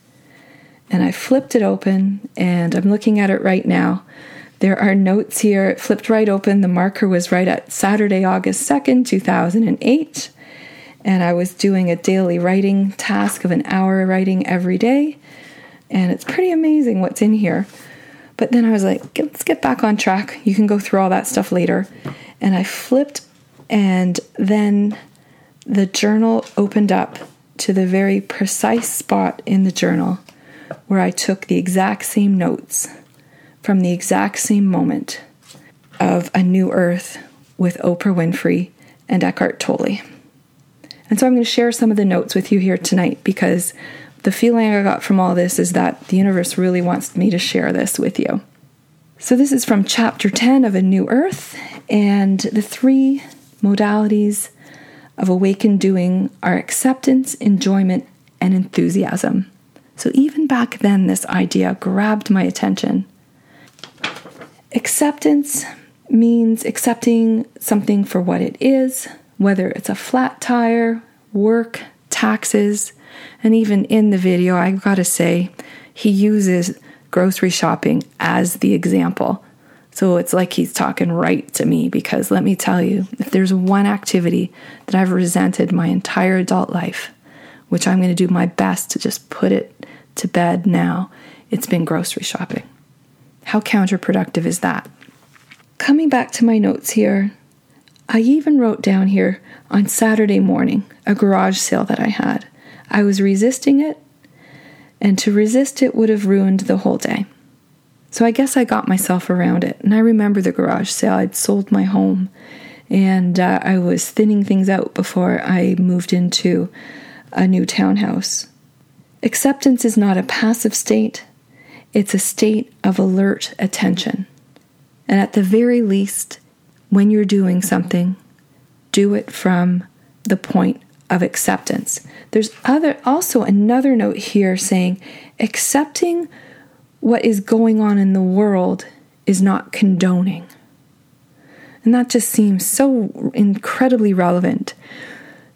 And 0.91 1.03
I 1.03 1.11
flipped 1.11 1.55
it 1.55 1.63
open, 1.63 2.29
and 2.37 2.75
I'm 2.75 2.91
looking 2.91 3.19
at 3.19 3.31
it 3.31 3.41
right 3.41 3.65
now. 3.65 4.03
There 4.59 4.79
are 4.79 4.95
notes 4.95 5.39
here. 5.39 5.69
It 5.69 5.79
flipped 5.79 6.09
right 6.09 6.29
open. 6.29 6.61
The 6.61 6.67
marker 6.67 7.07
was 7.07 7.31
right 7.31 7.47
at 7.47 7.71
Saturday, 7.71 8.23
August 8.23 8.69
2nd, 8.69 9.05
2008. 9.05 10.29
And 11.03 11.23
I 11.23 11.33
was 11.33 11.53
doing 11.53 11.91
a 11.91 11.95
daily 11.95 12.39
writing 12.39 12.91
task 12.93 13.43
of 13.43 13.51
an 13.51 13.63
hour 13.65 14.05
writing 14.05 14.47
every 14.47 14.77
day. 14.77 15.17
And 15.89 16.11
it's 16.11 16.23
pretty 16.23 16.51
amazing 16.51 17.01
what's 17.01 17.21
in 17.21 17.33
here. 17.33 17.67
But 18.37 18.51
then 18.51 18.65
I 18.65 18.71
was 18.71 18.83
like, 18.83 19.01
let's 19.17 19.43
get 19.43 19.61
back 19.61 19.83
on 19.83 19.97
track. 19.97 20.39
You 20.43 20.55
can 20.55 20.67
go 20.67 20.79
through 20.79 20.99
all 20.99 21.09
that 21.09 21.27
stuff 21.27 21.51
later. 21.51 21.87
And 22.41 22.55
I 22.55 22.63
flipped, 22.63 23.21
and 23.69 24.19
then 24.37 24.97
the 25.65 25.85
journal 25.85 26.45
opened 26.57 26.91
up 26.91 27.17
to 27.59 27.71
the 27.71 27.87
very 27.87 28.19
precise 28.19 28.89
spot 28.89 29.41
in 29.45 29.63
the 29.63 29.71
journal 29.71 30.19
where 30.87 30.99
I 30.99 31.11
took 31.11 31.47
the 31.47 31.57
exact 31.57 32.03
same 32.05 32.37
notes 32.37 32.89
from 33.65 33.79
the 33.79 33.91
exact 33.91 34.37
same 34.37 34.63
moment 34.63 35.21
of 35.99 36.29
A 36.35 36.43
New 36.43 36.71
Earth 36.71 37.17
with 37.57 37.77
Oprah 37.77 38.13
Winfrey 38.13 38.69
and 39.09 39.23
Eckhart 39.23 39.59
Tolle. 39.59 39.97
And 41.09 41.19
so 41.19 41.25
I'm 41.25 41.33
going 41.33 41.43
to 41.43 41.49
share 41.49 41.71
some 41.71 41.89
of 41.89 41.97
the 41.97 42.05
notes 42.05 42.35
with 42.35 42.51
you 42.51 42.59
here 42.59 42.77
tonight 42.77 43.23
because 43.23 43.73
the 44.21 44.31
feeling 44.31 44.71
I 44.71 44.83
got 44.83 45.01
from 45.01 45.19
all 45.19 45.33
this 45.33 45.57
is 45.57 45.73
that 45.73 46.09
the 46.09 46.17
universe 46.17 46.59
really 46.59 46.81
wants 46.81 47.15
me 47.15 47.31
to 47.31 47.39
share 47.39 47.73
this 47.73 47.97
with 47.97 48.19
you. 48.19 48.41
So 49.17 49.35
this 49.35 49.51
is 49.51 49.65
from 49.65 49.83
chapter 49.83 50.29
10 50.29 50.63
of 50.63 50.75
A 50.75 50.81
New 50.83 51.09
Earth, 51.09 51.57
and 51.89 52.41
the 52.41 52.61
three 52.61 53.23
modalities 53.63 54.49
of 55.17 55.27
awakened 55.27 55.79
doing 55.79 56.29
are 56.43 56.55
acceptance, 56.55 57.33
enjoyment, 57.35 58.07
and 58.39 58.53
enthusiasm. 58.53 59.49
So 59.95 60.11
even 60.13 60.45
back 60.45 60.77
then, 60.79 61.07
this 61.07 61.25
idea 61.25 61.77
grabbed 61.79 62.29
my 62.29 62.43
attention. 62.43 63.07
Acceptance 64.75 65.63
means 66.09 66.65
accepting 66.65 67.45
something 67.59 68.03
for 68.03 68.19
what 68.19 68.41
it 68.41 68.57
is, 68.59 69.07
whether 69.37 69.69
it's 69.69 69.87
a 69.87 69.95
flat 69.95 70.41
tire, 70.41 71.01
work, 71.31 71.81
taxes, 72.09 72.91
and 73.41 73.55
even 73.55 73.85
in 73.85 74.09
the 74.09 74.17
video, 74.17 74.57
I've 74.57 74.83
got 74.83 74.95
to 74.95 75.05
say, 75.05 75.49
he 75.93 76.09
uses 76.09 76.77
grocery 77.09 77.49
shopping 77.49 78.03
as 78.19 78.55
the 78.55 78.73
example. 78.73 79.45
So 79.91 80.17
it's 80.17 80.33
like 80.33 80.51
he's 80.51 80.73
talking 80.73 81.09
right 81.09 81.51
to 81.53 81.65
me 81.65 81.87
because 81.87 82.29
let 82.29 82.43
me 82.43 82.57
tell 82.57 82.81
you, 82.81 83.07
if 83.17 83.31
there's 83.31 83.53
one 83.53 83.85
activity 83.85 84.51
that 84.87 84.95
I've 84.95 85.13
resented 85.13 85.71
my 85.71 85.87
entire 85.87 86.35
adult 86.35 86.71
life, 86.71 87.13
which 87.69 87.87
I'm 87.87 87.99
going 87.99 88.13
to 88.13 88.27
do 88.27 88.27
my 88.27 88.45
best 88.45 88.91
to 88.91 88.99
just 88.99 89.29
put 89.29 89.53
it 89.53 89.85
to 90.15 90.27
bed 90.27 90.67
now, 90.67 91.11
it's 91.49 91.65
been 91.65 91.85
grocery 91.85 92.23
shopping. 92.23 92.67
How 93.45 93.59
counterproductive 93.59 94.45
is 94.45 94.59
that? 94.59 94.89
Coming 95.77 96.09
back 96.09 96.31
to 96.31 96.45
my 96.45 96.57
notes 96.57 96.91
here, 96.91 97.31
I 98.09 98.19
even 98.19 98.59
wrote 98.59 98.81
down 98.81 99.07
here 99.07 99.41
on 99.71 99.87
Saturday 99.87 100.39
morning 100.39 100.83
a 101.05 101.15
garage 101.15 101.57
sale 101.57 101.83
that 101.85 101.99
I 101.99 102.07
had. 102.07 102.47
I 102.89 103.03
was 103.03 103.21
resisting 103.21 103.79
it, 103.79 103.97
and 105.01 105.17
to 105.19 105.31
resist 105.31 105.81
it 105.81 105.95
would 105.95 106.09
have 106.09 106.27
ruined 106.27 106.61
the 106.61 106.77
whole 106.77 106.97
day. 106.97 107.25
So 108.11 108.25
I 108.25 108.31
guess 108.31 108.55
I 108.55 108.63
got 108.63 108.87
myself 108.87 109.29
around 109.29 109.63
it. 109.63 109.77
And 109.81 109.93
I 109.93 109.99
remember 109.99 110.41
the 110.41 110.51
garage 110.53 110.89
sale. 110.89 111.15
I'd 111.15 111.35
sold 111.35 111.71
my 111.71 111.83
home 111.83 112.29
and 112.89 113.39
uh, 113.39 113.59
I 113.61 113.77
was 113.77 114.09
thinning 114.09 114.43
things 114.43 114.69
out 114.69 114.93
before 114.93 115.41
I 115.41 115.75
moved 115.77 116.13
into 116.13 116.69
a 117.33 117.47
new 117.47 117.65
townhouse. 117.65 118.47
Acceptance 119.23 119.83
is 119.83 119.97
not 119.97 120.17
a 120.17 120.23
passive 120.23 120.73
state, 120.73 121.25
it's 121.95 122.13
a 122.13 122.19
state 122.19 122.71
of 122.83 122.99
alert 122.99 123.53
attention. 123.57 124.27
And 125.07 125.19
at 125.19 125.31
the 125.33 125.41
very 125.41 125.81
least, 125.81 126.39
when 126.89 127.09
you're 127.09 127.23
doing 127.25 127.61
something, 127.61 128.17
do 128.91 129.13
it 129.13 129.31
from 129.31 129.85
the 130.23 130.35
point 130.35 130.81
of 131.09 131.21
acceptance. 131.21 132.05
There's 132.31 132.51
other 132.65 132.99
also 133.05 133.43
another 133.43 133.95
note 133.95 134.17
here 134.17 134.57
saying 134.57 135.01
accepting 135.39 136.27
what 136.99 137.23
is 137.23 137.39
going 137.39 137.79
on 137.79 137.97
in 137.97 138.11
the 138.11 138.21
world 138.21 138.85
is 139.25 139.41
not 139.41 139.71
condoning. 139.71 140.47
And 141.85 141.93
that 141.93 142.09
just 142.09 142.27
seems 142.27 142.65
so 142.65 143.31
incredibly 143.33 144.13
relevant. 144.13 144.73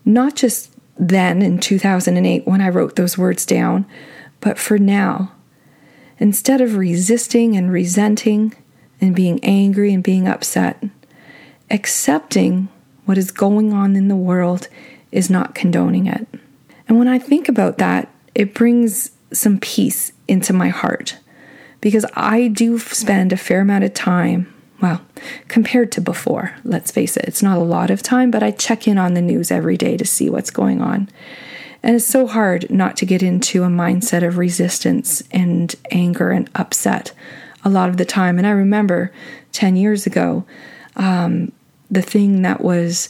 Not 0.06 0.36
just 0.36 0.72
then 0.98 1.42
in 1.42 1.60
2008 1.60 2.48
when 2.48 2.62
I 2.62 2.70
wrote 2.70 2.96
those 2.96 3.18
words 3.18 3.46
down, 3.46 3.86
but 4.40 4.58
for 4.58 4.78
now. 4.78 5.34
Instead 6.20 6.62
of 6.62 6.76
resisting 6.76 7.56
and 7.56 7.72
resenting 7.72 8.54
and 9.02 9.16
being 9.16 9.44
angry 9.44 9.94
and 9.94 10.04
being 10.04 10.28
upset, 10.28 10.84
accepting 11.72 12.68
what 13.06 13.18
is 13.18 13.32
going 13.32 13.74
on 13.74 13.96
in 13.96 14.08
the 14.08 14.16
world 14.16 14.68
is 15.12 15.30
not 15.30 15.56
condoning 15.56 16.08
it. 16.08 16.28
And 16.88 17.00
when 17.00 17.08
I 17.08 17.18
think 17.20 17.50
about 17.50 17.78
that, 17.78 18.10
it 18.36 18.54
brings 18.54 19.12
some 19.32 19.60
peace 19.60 20.12
into 20.28 20.54
my 20.54 20.70
heart 20.70 21.18
because 21.82 22.06
I 22.16 22.48
do 22.50 22.78
spend 22.80 23.32
a 23.32 23.38
fair 23.38 23.62
amount 23.62 23.84
of 23.84 23.94
time, 23.94 24.54
well, 24.82 25.02
compared 25.48 25.92
to 25.94 26.02
before, 26.02 26.56
let's 26.64 26.92
face 26.92 27.16
it, 27.16 27.26
it's 27.26 27.44
not 27.44 27.58
a 27.58 27.64
lot 27.64 27.90
of 27.90 28.04
time, 28.04 28.32
but 28.32 28.44
I 28.44 28.52
check 28.52 28.88
in 28.88 28.98
on 28.98 29.14
the 29.14 29.22
news 29.22 29.52
every 29.52 29.78
day 29.78 29.98
to 29.98 30.06
see 30.06 30.30
what's 30.30 30.52
going 30.52 30.82
on. 30.82 31.10
And 31.82 31.96
it's 31.96 32.06
so 32.06 32.28
hard 32.28 32.70
not 32.70 32.98
to 32.98 33.06
get 33.06 33.24
into 33.24 33.64
a 33.64 33.68
mindset 33.68 34.26
of 34.28 34.38
resistance 34.38 35.24
and 35.32 35.74
anger 35.92 36.32
and 36.32 36.50
upset 36.56 37.14
a 37.64 37.70
lot 37.70 37.90
of 37.90 37.98
the 37.98 38.06
time. 38.06 38.38
And 38.38 38.46
I 38.46 38.52
remember 38.52 39.12
10 39.54 39.76
years 39.76 40.06
ago, 40.06 40.46
um, 40.96 41.52
the 41.90 42.02
thing 42.02 42.42
that 42.42 42.62
was 42.62 43.10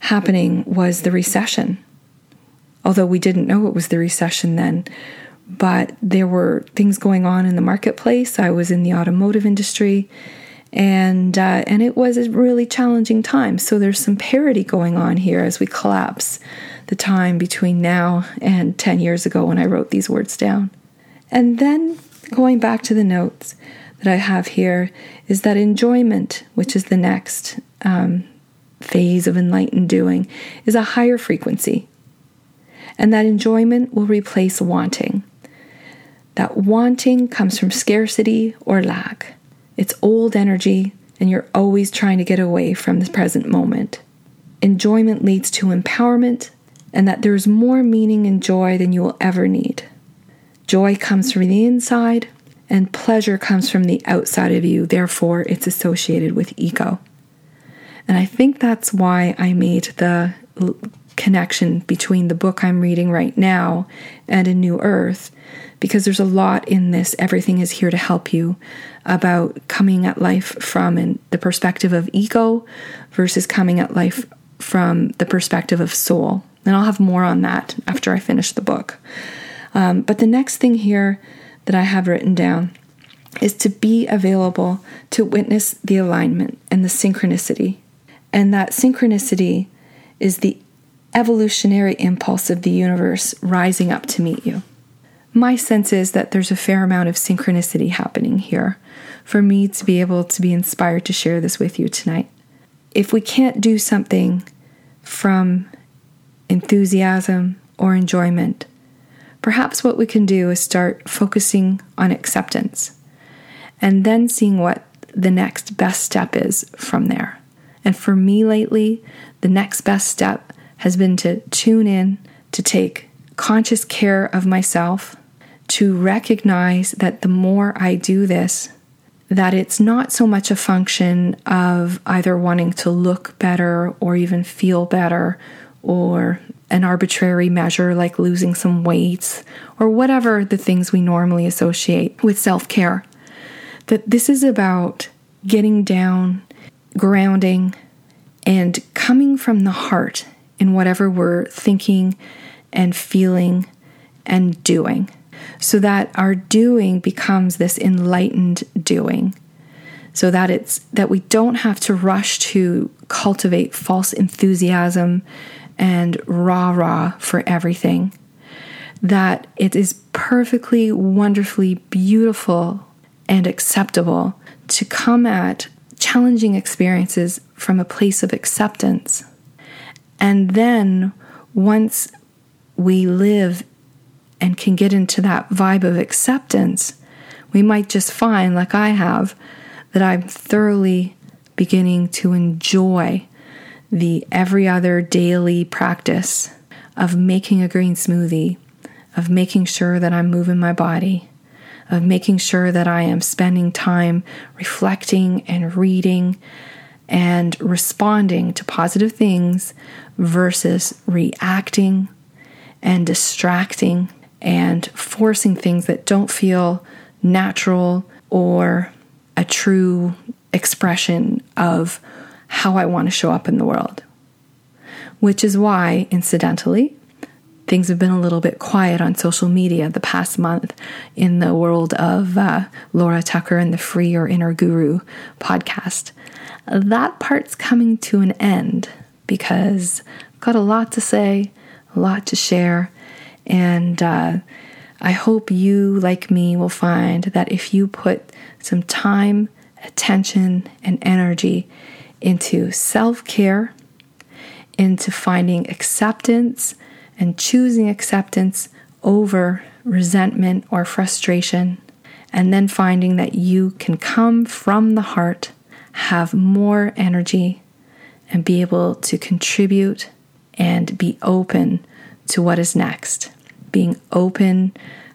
happening 0.00 0.64
was 0.64 1.02
the 1.02 1.10
recession. 1.10 1.82
Although 2.84 3.06
we 3.06 3.18
didn't 3.18 3.46
know 3.46 3.66
it 3.66 3.74
was 3.74 3.88
the 3.88 3.98
recession 3.98 4.56
then, 4.56 4.84
but 5.48 5.94
there 6.00 6.26
were 6.26 6.64
things 6.74 6.98
going 6.98 7.26
on 7.26 7.46
in 7.46 7.56
the 7.56 7.62
marketplace. 7.62 8.38
I 8.38 8.50
was 8.50 8.70
in 8.70 8.82
the 8.82 8.94
automotive 8.94 9.44
industry, 9.44 10.08
and 10.72 11.38
uh, 11.38 11.64
and 11.66 11.82
it 11.82 11.96
was 11.96 12.16
a 12.16 12.30
really 12.30 12.66
challenging 12.66 13.22
time. 13.22 13.58
So 13.58 13.78
there's 13.78 13.98
some 13.98 14.16
parity 14.16 14.64
going 14.64 14.96
on 14.96 15.16
here 15.16 15.40
as 15.40 15.60
we 15.60 15.66
collapse 15.66 16.40
the 16.88 16.96
time 16.96 17.38
between 17.38 17.80
now 17.80 18.26
and 18.40 18.78
10 18.78 19.00
years 19.00 19.26
ago 19.26 19.44
when 19.44 19.58
I 19.58 19.66
wrote 19.66 19.90
these 19.90 20.08
words 20.10 20.36
down. 20.36 20.70
And 21.30 21.58
then 21.58 21.98
going 22.30 22.58
back 22.58 22.82
to 22.84 22.94
the 22.94 23.04
notes 23.04 23.56
that 23.98 24.12
I 24.12 24.16
have 24.16 24.48
here 24.48 24.90
is 25.26 25.42
that 25.42 25.56
enjoyment, 25.56 26.44
which 26.54 26.74
is 26.74 26.84
the 26.84 26.96
next 26.96 27.60
um, 27.82 28.24
phase 28.80 29.26
of 29.26 29.36
enlightened 29.36 29.88
doing, 29.88 30.26
is 30.64 30.74
a 30.74 30.82
higher 30.82 31.18
frequency. 31.18 31.88
And 32.96 33.12
that 33.12 33.26
enjoyment 33.26 33.92
will 33.94 34.06
replace 34.06 34.60
wanting. 34.60 35.22
That 36.36 36.56
wanting 36.56 37.28
comes 37.28 37.58
from 37.58 37.70
scarcity 37.70 38.56
or 38.64 38.82
lack. 38.82 39.37
It's 39.78 39.94
old 40.02 40.36
energy, 40.36 40.92
and 41.20 41.30
you're 41.30 41.48
always 41.54 41.90
trying 41.90 42.18
to 42.18 42.24
get 42.24 42.40
away 42.40 42.74
from 42.74 42.98
the 42.98 43.10
present 43.10 43.46
moment. 43.46 44.02
Enjoyment 44.60 45.24
leads 45.24 45.52
to 45.52 45.66
empowerment, 45.66 46.50
and 46.92 47.06
that 47.06 47.22
there's 47.22 47.46
more 47.46 47.84
meaning 47.84 48.26
and 48.26 48.42
joy 48.42 48.76
than 48.76 48.92
you 48.92 49.02
will 49.02 49.16
ever 49.20 49.46
need. 49.46 49.84
Joy 50.66 50.96
comes 50.96 51.32
from 51.32 51.48
the 51.48 51.64
inside, 51.64 52.26
and 52.68 52.92
pleasure 52.92 53.38
comes 53.38 53.70
from 53.70 53.84
the 53.84 54.02
outside 54.04 54.50
of 54.52 54.64
you, 54.64 54.84
therefore, 54.84 55.42
it's 55.42 55.68
associated 55.68 56.32
with 56.32 56.52
ego. 56.56 56.98
And 58.08 58.18
I 58.18 58.24
think 58.24 58.58
that's 58.58 58.92
why 58.92 59.36
I 59.38 59.52
made 59.52 59.84
the 59.98 60.34
connection 61.16 61.80
between 61.80 62.28
the 62.28 62.34
book 62.34 62.64
I'm 62.64 62.80
reading 62.80 63.10
right 63.10 63.36
now 63.38 63.86
and 64.26 64.48
A 64.48 64.54
New 64.54 64.80
Earth, 64.80 65.30
because 65.78 66.04
there's 66.04 66.20
a 66.20 66.24
lot 66.24 66.66
in 66.68 66.90
this. 66.90 67.14
Everything 67.18 67.58
is 67.58 67.70
here 67.70 67.90
to 67.90 67.96
help 67.96 68.32
you 68.32 68.56
about 69.08 69.58
coming 69.68 70.06
at 70.06 70.22
life 70.22 70.62
from 70.62 71.18
the 71.30 71.38
perspective 71.38 71.92
of 71.92 72.08
ego 72.12 72.64
versus 73.10 73.46
coming 73.46 73.80
at 73.80 73.94
life 73.94 74.26
from 74.58 75.08
the 75.18 75.26
perspective 75.26 75.80
of 75.80 75.94
soul. 75.94 76.44
And 76.64 76.76
I'll 76.76 76.84
have 76.84 77.00
more 77.00 77.24
on 77.24 77.40
that 77.42 77.76
after 77.86 78.12
I 78.12 78.18
finish 78.18 78.52
the 78.52 78.60
book. 78.60 78.98
Um, 79.74 80.02
but 80.02 80.18
the 80.18 80.26
next 80.26 80.58
thing 80.58 80.74
here 80.74 81.20
that 81.64 81.74
I 81.74 81.82
have 81.82 82.08
written 82.08 82.34
down 82.34 82.72
is 83.40 83.54
to 83.54 83.68
be 83.68 84.06
available 84.06 84.80
to 85.10 85.24
witness 85.24 85.72
the 85.84 85.96
alignment 85.96 86.58
and 86.70 86.84
the 86.84 86.88
synchronicity 86.88 87.78
and 88.32 88.52
that 88.52 88.70
synchronicity 88.70 89.66
is 90.20 90.38
the 90.38 90.58
evolutionary 91.14 91.94
impulse 91.98 92.50
of 92.50 92.62
the 92.62 92.70
universe 92.70 93.34
rising 93.42 93.90
up 93.90 94.06
to 94.06 94.22
meet 94.22 94.44
you. 94.44 94.62
My 95.32 95.56
sense 95.56 95.92
is 95.92 96.12
that 96.12 96.30
there's 96.30 96.50
a 96.50 96.56
fair 96.56 96.84
amount 96.84 97.08
of 97.08 97.14
synchronicity 97.14 97.90
happening 97.90 98.38
here 98.38 98.78
for 99.28 99.42
me 99.42 99.68
to 99.68 99.84
be 99.84 100.00
able 100.00 100.24
to 100.24 100.40
be 100.40 100.54
inspired 100.54 101.04
to 101.04 101.12
share 101.12 101.38
this 101.38 101.58
with 101.58 101.78
you 101.78 101.86
tonight. 101.86 102.30
If 102.92 103.12
we 103.12 103.20
can't 103.20 103.60
do 103.60 103.76
something 103.76 104.42
from 105.02 105.68
enthusiasm 106.48 107.60
or 107.76 107.94
enjoyment, 107.94 108.64
perhaps 109.42 109.84
what 109.84 109.98
we 109.98 110.06
can 110.06 110.24
do 110.24 110.48
is 110.48 110.60
start 110.60 111.06
focusing 111.10 111.78
on 111.98 112.10
acceptance 112.10 112.98
and 113.82 114.02
then 114.02 114.30
seeing 114.30 114.60
what 114.60 114.86
the 115.14 115.30
next 115.30 115.76
best 115.76 116.04
step 116.04 116.34
is 116.34 116.64
from 116.74 117.08
there. 117.08 117.38
And 117.84 117.94
for 117.94 118.16
me 118.16 118.46
lately, 118.46 119.04
the 119.42 119.48
next 119.48 119.82
best 119.82 120.08
step 120.08 120.54
has 120.78 120.96
been 120.96 121.18
to 121.18 121.40
tune 121.50 121.86
in, 121.86 122.16
to 122.52 122.62
take 122.62 123.10
conscious 123.36 123.84
care 123.84 124.24
of 124.34 124.46
myself, 124.46 125.16
to 125.66 125.94
recognize 125.94 126.92
that 126.92 127.20
the 127.20 127.28
more 127.28 127.74
I 127.76 127.94
do 127.94 128.26
this, 128.26 128.70
that 129.28 129.54
it's 129.54 129.78
not 129.78 130.12
so 130.12 130.26
much 130.26 130.50
a 130.50 130.56
function 130.56 131.34
of 131.46 132.00
either 132.06 132.36
wanting 132.36 132.72
to 132.72 132.90
look 132.90 133.38
better 133.38 133.94
or 134.00 134.16
even 134.16 134.42
feel 134.42 134.86
better 134.86 135.38
or 135.82 136.40
an 136.70 136.84
arbitrary 136.84 137.48
measure 137.48 137.94
like 137.94 138.18
losing 138.18 138.54
some 138.54 138.84
weight 138.84 139.42
or 139.78 139.88
whatever 139.88 140.44
the 140.44 140.56
things 140.56 140.92
we 140.92 141.00
normally 141.00 141.46
associate 141.46 142.22
with 142.22 142.38
self 142.38 142.68
care. 142.68 143.04
That 143.86 144.08
this 144.08 144.28
is 144.28 144.42
about 144.42 145.08
getting 145.46 145.84
down 145.84 146.42
grounding, 146.98 147.74
and 148.46 148.82
coming 148.94 149.38
from 149.38 149.60
the 149.60 149.70
heart 149.70 150.26
in 150.58 150.74
whatever 150.74 151.08
we're 151.08 151.46
thinking 151.46 152.16
and 152.72 152.94
feeling 152.94 153.66
and 154.26 154.62
doing, 154.64 155.08
so 155.58 155.78
that 155.78 156.10
our 156.14 156.34
doing 156.34 157.00
becomes 157.00 157.56
this 157.56 157.78
enlightened 157.78 158.64
doing. 158.80 159.34
So 160.12 160.30
that 160.30 160.50
it's 160.50 160.80
that 160.92 161.10
we 161.10 161.20
don't 161.20 161.56
have 161.56 161.78
to 161.80 161.94
rush 161.94 162.38
to 162.40 162.90
cultivate 163.08 163.74
false 163.74 164.12
enthusiasm 164.12 165.22
and 165.78 166.20
rah 166.26 166.72
rah 166.72 167.12
for 167.18 167.42
everything. 167.46 168.12
That 169.00 169.46
it 169.56 169.76
is 169.76 169.94
perfectly, 170.12 170.90
wonderfully 170.90 171.76
beautiful 171.76 172.84
and 173.28 173.46
acceptable 173.46 174.34
to 174.68 174.84
come 174.84 175.24
at 175.24 175.68
challenging 175.98 176.54
experiences 176.54 177.40
from 177.54 177.78
a 177.78 177.84
place 177.84 178.22
of 178.22 178.32
acceptance. 178.32 179.24
And 180.18 180.50
then 180.50 181.12
once 181.54 182.10
we 182.76 183.06
live 183.06 183.64
and 184.40 184.56
can 184.56 184.76
get 184.76 184.92
into 184.92 185.20
that 185.22 185.48
vibe 185.50 185.84
of 185.84 185.98
acceptance, 185.98 186.94
we 187.52 187.62
might 187.62 187.88
just 187.88 188.12
find, 188.12 188.54
like 188.54 188.74
I 188.74 188.90
have, 188.90 189.34
that 189.92 190.02
I'm 190.02 190.22
thoroughly 190.22 191.16
beginning 191.56 192.08
to 192.08 192.32
enjoy 192.32 193.26
the 193.90 194.26
every 194.30 194.68
other 194.68 195.00
daily 195.00 195.64
practice 195.64 196.50
of 196.96 197.16
making 197.16 197.62
a 197.62 197.68
green 197.68 197.94
smoothie, 197.94 198.58
of 199.16 199.30
making 199.30 199.64
sure 199.64 199.98
that 199.98 200.12
I'm 200.12 200.30
moving 200.30 200.58
my 200.58 200.72
body, 200.72 201.28
of 201.90 202.02
making 202.02 202.38
sure 202.38 202.70
that 202.70 202.86
I 202.86 203.02
am 203.02 203.20
spending 203.20 203.72
time 203.72 204.22
reflecting 204.56 205.42
and 205.42 205.74
reading 205.74 206.36
and 207.08 207.58
responding 207.60 208.52
to 208.52 208.64
positive 208.64 209.12
things 209.12 209.72
versus 210.18 211.00
reacting 211.06 212.08
and 212.82 213.06
distracting 213.06 214.12
and 214.40 214.86
forcing 214.88 215.56
things 215.56 215.86
that 215.86 216.06
don't 216.06 216.30
feel 216.30 216.84
natural 217.22 218.04
or 218.30 218.92
a 219.36 219.44
true 219.44 220.14
expression 220.52 221.42
of 221.56 222.00
how 222.48 222.76
I 222.76 222.86
want 222.86 223.06
to 223.06 223.12
show 223.12 223.30
up 223.30 223.48
in 223.48 223.58
the 223.58 223.64
world. 223.64 224.02
Which 225.20 225.42
is 225.42 225.58
why, 225.58 226.06
incidentally, 226.10 226.96
things 227.66 227.88
have 227.88 227.98
been 227.98 228.10
a 228.10 228.20
little 228.20 228.40
bit 228.40 228.58
quiet 228.58 229.00
on 229.00 229.14
social 229.14 229.48
media 229.48 229.88
the 229.88 230.00
past 230.00 230.38
month 230.38 230.74
in 231.16 231.40
the 231.40 231.54
world 231.54 231.92
of 231.94 232.38
uh, 232.38 232.64
Laura 232.92 233.22
Tucker 233.22 233.58
and 233.58 233.72
the 233.72 233.78
Free 233.78 234.08
Your 234.08 234.26
Inner 234.26 234.54
Guru 234.54 235.00
podcast. 235.38 236.12
That 236.66 237.18
part's 237.18 237.54
coming 237.54 237.98
to 237.98 238.20
an 238.20 238.32
end 238.32 238.88
because 239.26 240.02
I've 240.34 240.40
got 240.40 240.54
a 240.54 240.60
lot 240.60 240.92
to 240.92 241.00
say, 241.00 241.50
a 241.94 242.00
lot 242.00 242.26
to 242.26 242.36
share, 242.36 242.90
and 243.48 244.02
uh, 244.02 244.38
I 245.00 245.12
hope 245.12 245.50
you, 245.50 245.98
like 246.00 246.30
me, 246.30 246.56
will 246.56 246.68
find 246.68 247.24
that 247.24 247.52
if 247.52 247.72
you 247.72 247.86
put 247.86 248.32
some 248.58 248.82
time, 248.82 249.48
attention, 249.84 250.68
and 250.82 250.98
energy 251.02 251.68
into 252.20 252.70
self 252.72 253.24
care, 253.24 253.72
into 254.76 255.10
finding 255.10 255.68
acceptance 255.70 256.74
and 257.18 257.38
choosing 257.38 257.88
acceptance 257.88 258.68
over 259.02 259.62
resentment 259.84 260.64
or 260.70 260.84
frustration, 260.84 261.80
and 262.32 262.52
then 262.52 262.68
finding 262.68 263.16
that 263.16 263.34
you 263.34 263.70
can 263.72 263.96
come 263.96 264.44
from 264.44 264.94
the 264.94 265.02
heart, 265.02 265.52
have 265.92 266.34
more 266.34 266.92
energy, 266.96 267.62
and 268.30 268.44
be 268.44 268.60
able 268.60 268.94
to 268.96 269.16
contribute 269.16 270.10
and 270.54 270.98
be 270.98 271.16
open 271.22 271.84
to 272.26 272.42
what 272.42 272.58
is 272.58 272.76
next. 272.76 273.30
Being 273.70 274.00
open 274.12 274.72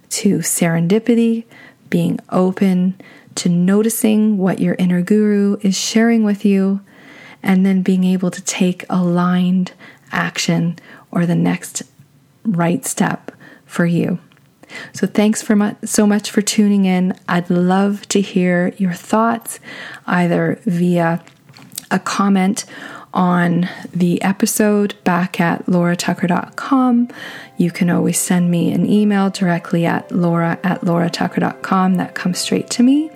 to 0.10 0.40
serendipity, 0.40 1.46
being 1.90 2.20
open 2.30 3.00
to 3.36 3.50
noticing 3.50 4.38
what 4.38 4.60
your 4.60 4.76
inner 4.76 5.02
guru 5.02 5.58
is 5.62 5.76
sharing 5.76 6.24
with 6.24 6.46
you, 6.46 6.82
and 7.42 7.66
then 7.66 7.82
being 7.82 8.04
able 8.04 8.32
to 8.32 8.42
take 8.44 8.86
aligned 8.90 9.74
action 10.12 10.78
or 11.12 11.26
the 11.26 11.36
next 11.36 11.84
right 12.46 12.86
step 12.86 13.32
for 13.66 13.86
you. 13.86 14.20
So, 14.94 15.08
thanks 15.08 15.42
for 15.42 15.56
much, 15.56 15.78
so 15.84 16.08
much 16.08 16.32
for 16.32 16.42
tuning 16.42 16.86
in. 16.86 17.14
I'd 17.28 17.50
love 17.50 18.08
to 18.10 18.22
hear 18.22 18.74
your 18.78 18.94
thoughts 18.94 19.60
either 20.08 20.60
via 20.66 21.24
a 21.92 22.00
comment 22.00 22.66
on 23.14 23.70
the 23.94 24.22
episode 24.22 24.96
back 25.04 25.40
at 25.40 25.66
lauratucker.com. 25.66 27.10
You 27.58 27.72
can 27.72 27.90
always 27.90 28.20
send 28.20 28.50
me 28.50 28.72
an 28.74 28.90
email 28.90 29.30
directly 29.30 29.86
at 29.86 30.12
laura 30.12 30.60
at 30.64 30.82
lauratucker.com. 30.82 31.96
That 31.96 32.16
comes 32.16 32.40
straight 32.40 32.70
to 32.72 32.84
me. 32.84 33.12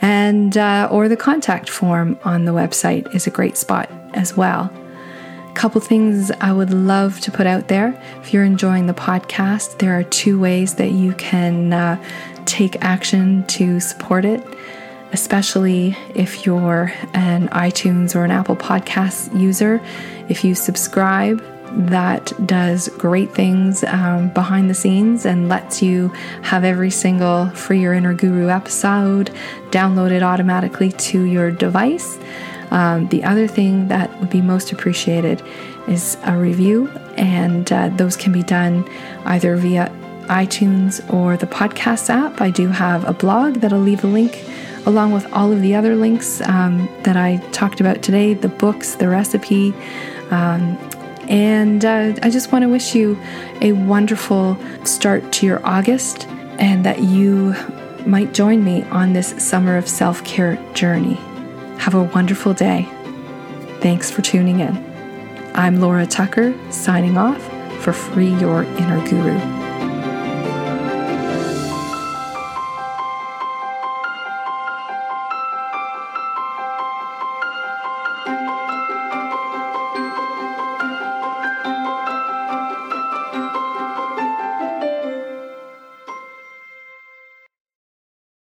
And, 0.00 0.56
uh, 0.56 0.88
or 0.90 1.08
the 1.08 1.16
contact 1.16 1.68
form 1.68 2.18
on 2.24 2.46
the 2.46 2.52
website 2.52 3.14
is 3.14 3.26
a 3.26 3.30
great 3.30 3.56
spot 3.58 3.90
as 4.14 4.36
well 4.36 4.72
A 5.50 5.52
couple 5.54 5.80
things 5.80 6.30
I 6.40 6.52
would 6.52 6.72
love 6.72 7.20
to 7.20 7.30
put 7.30 7.46
out 7.46 7.68
there. 7.68 8.00
If 8.22 8.32
you're 8.32 8.44
enjoying 8.44 8.86
the 8.86 8.94
podcast, 8.94 9.78
there 9.78 9.98
are 9.98 10.04
two 10.04 10.38
ways 10.40 10.76
that 10.76 10.92
you 10.92 11.12
can 11.14 11.72
uh, 11.72 12.02
take 12.46 12.82
action 12.82 13.44
to 13.48 13.78
support 13.80 14.24
it, 14.24 14.42
especially 15.12 15.96
if 16.14 16.46
you're 16.46 16.92
an 17.14 17.48
iTunes 17.48 18.14
or 18.14 18.24
an 18.24 18.30
Apple 18.30 18.56
Podcast 18.56 19.38
user. 19.38 19.80
If 20.28 20.44
you 20.44 20.54
subscribe, 20.54 21.42
that 21.72 22.32
does 22.46 22.88
great 22.88 23.32
things 23.32 23.84
um, 23.84 24.28
behind 24.30 24.68
the 24.68 24.74
scenes 24.74 25.24
and 25.24 25.48
lets 25.48 25.82
you 25.82 26.08
have 26.42 26.64
every 26.64 26.90
single 26.90 27.48
Free 27.50 27.80
Your 27.80 27.92
Inner 27.94 28.14
Guru 28.14 28.48
episode 28.48 29.30
downloaded 29.70 30.22
automatically 30.22 30.90
to 30.92 31.22
your 31.22 31.50
device. 31.50 32.18
Um, 32.70 33.08
the 33.08 33.24
other 33.24 33.46
thing 33.46 33.88
that 33.88 34.16
would 34.20 34.30
be 34.30 34.40
most 34.40 34.72
appreciated 34.72 35.42
is 35.88 36.16
a 36.24 36.36
review, 36.36 36.88
and 37.16 37.70
uh, 37.72 37.88
those 37.90 38.16
can 38.16 38.32
be 38.32 38.42
done 38.42 38.88
either 39.24 39.56
via 39.56 39.92
iTunes 40.24 41.02
or 41.12 41.36
the 41.36 41.46
podcast 41.46 42.08
app. 42.10 42.40
I 42.40 42.50
do 42.50 42.68
have 42.68 43.04
a 43.08 43.12
blog 43.12 43.54
that 43.56 43.72
I'll 43.72 43.80
leave 43.80 44.04
a 44.04 44.06
link 44.06 44.44
along 44.86 45.12
with 45.12 45.30
all 45.32 45.52
of 45.52 45.60
the 45.62 45.74
other 45.74 45.94
links 45.96 46.40
um, 46.42 46.88
that 47.02 47.16
I 47.16 47.36
talked 47.52 47.80
about 47.80 48.02
today 48.02 48.34
the 48.34 48.48
books, 48.48 48.94
the 48.94 49.08
recipe. 49.08 49.74
Um, 50.30 50.78
and 51.28 51.84
uh, 51.84 52.14
I 52.22 52.30
just 52.30 52.50
want 52.50 52.62
to 52.64 52.68
wish 52.68 52.94
you 52.94 53.18
a 53.60 53.72
wonderful 53.72 54.58
start 54.84 55.32
to 55.34 55.46
your 55.46 55.64
August 55.64 56.26
and 56.58 56.84
that 56.84 57.00
you 57.00 57.54
might 58.06 58.34
join 58.34 58.64
me 58.64 58.82
on 58.84 59.12
this 59.12 59.28
summer 59.42 59.76
of 59.76 59.88
self 59.88 60.24
care 60.24 60.56
journey. 60.74 61.14
Have 61.78 61.94
a 61.94 62.02
wonderful 62.02 62.54
day. 62.54 62.88
Thanks 63.80 64.10
for 64.10 64.22
tuning 64.22 64.60
in. 64.60 64.90
I'm 65.54 65.80
Laura 65.80 66.06
Tucker, 66.06 66.54
signing 66.70 67.16
off 67.16 67.42
for 67.82 67.92
Free 67.92 68.34
Your 68.34 68.64
Inner 68.64 69.06
Guru. 69.08 69.59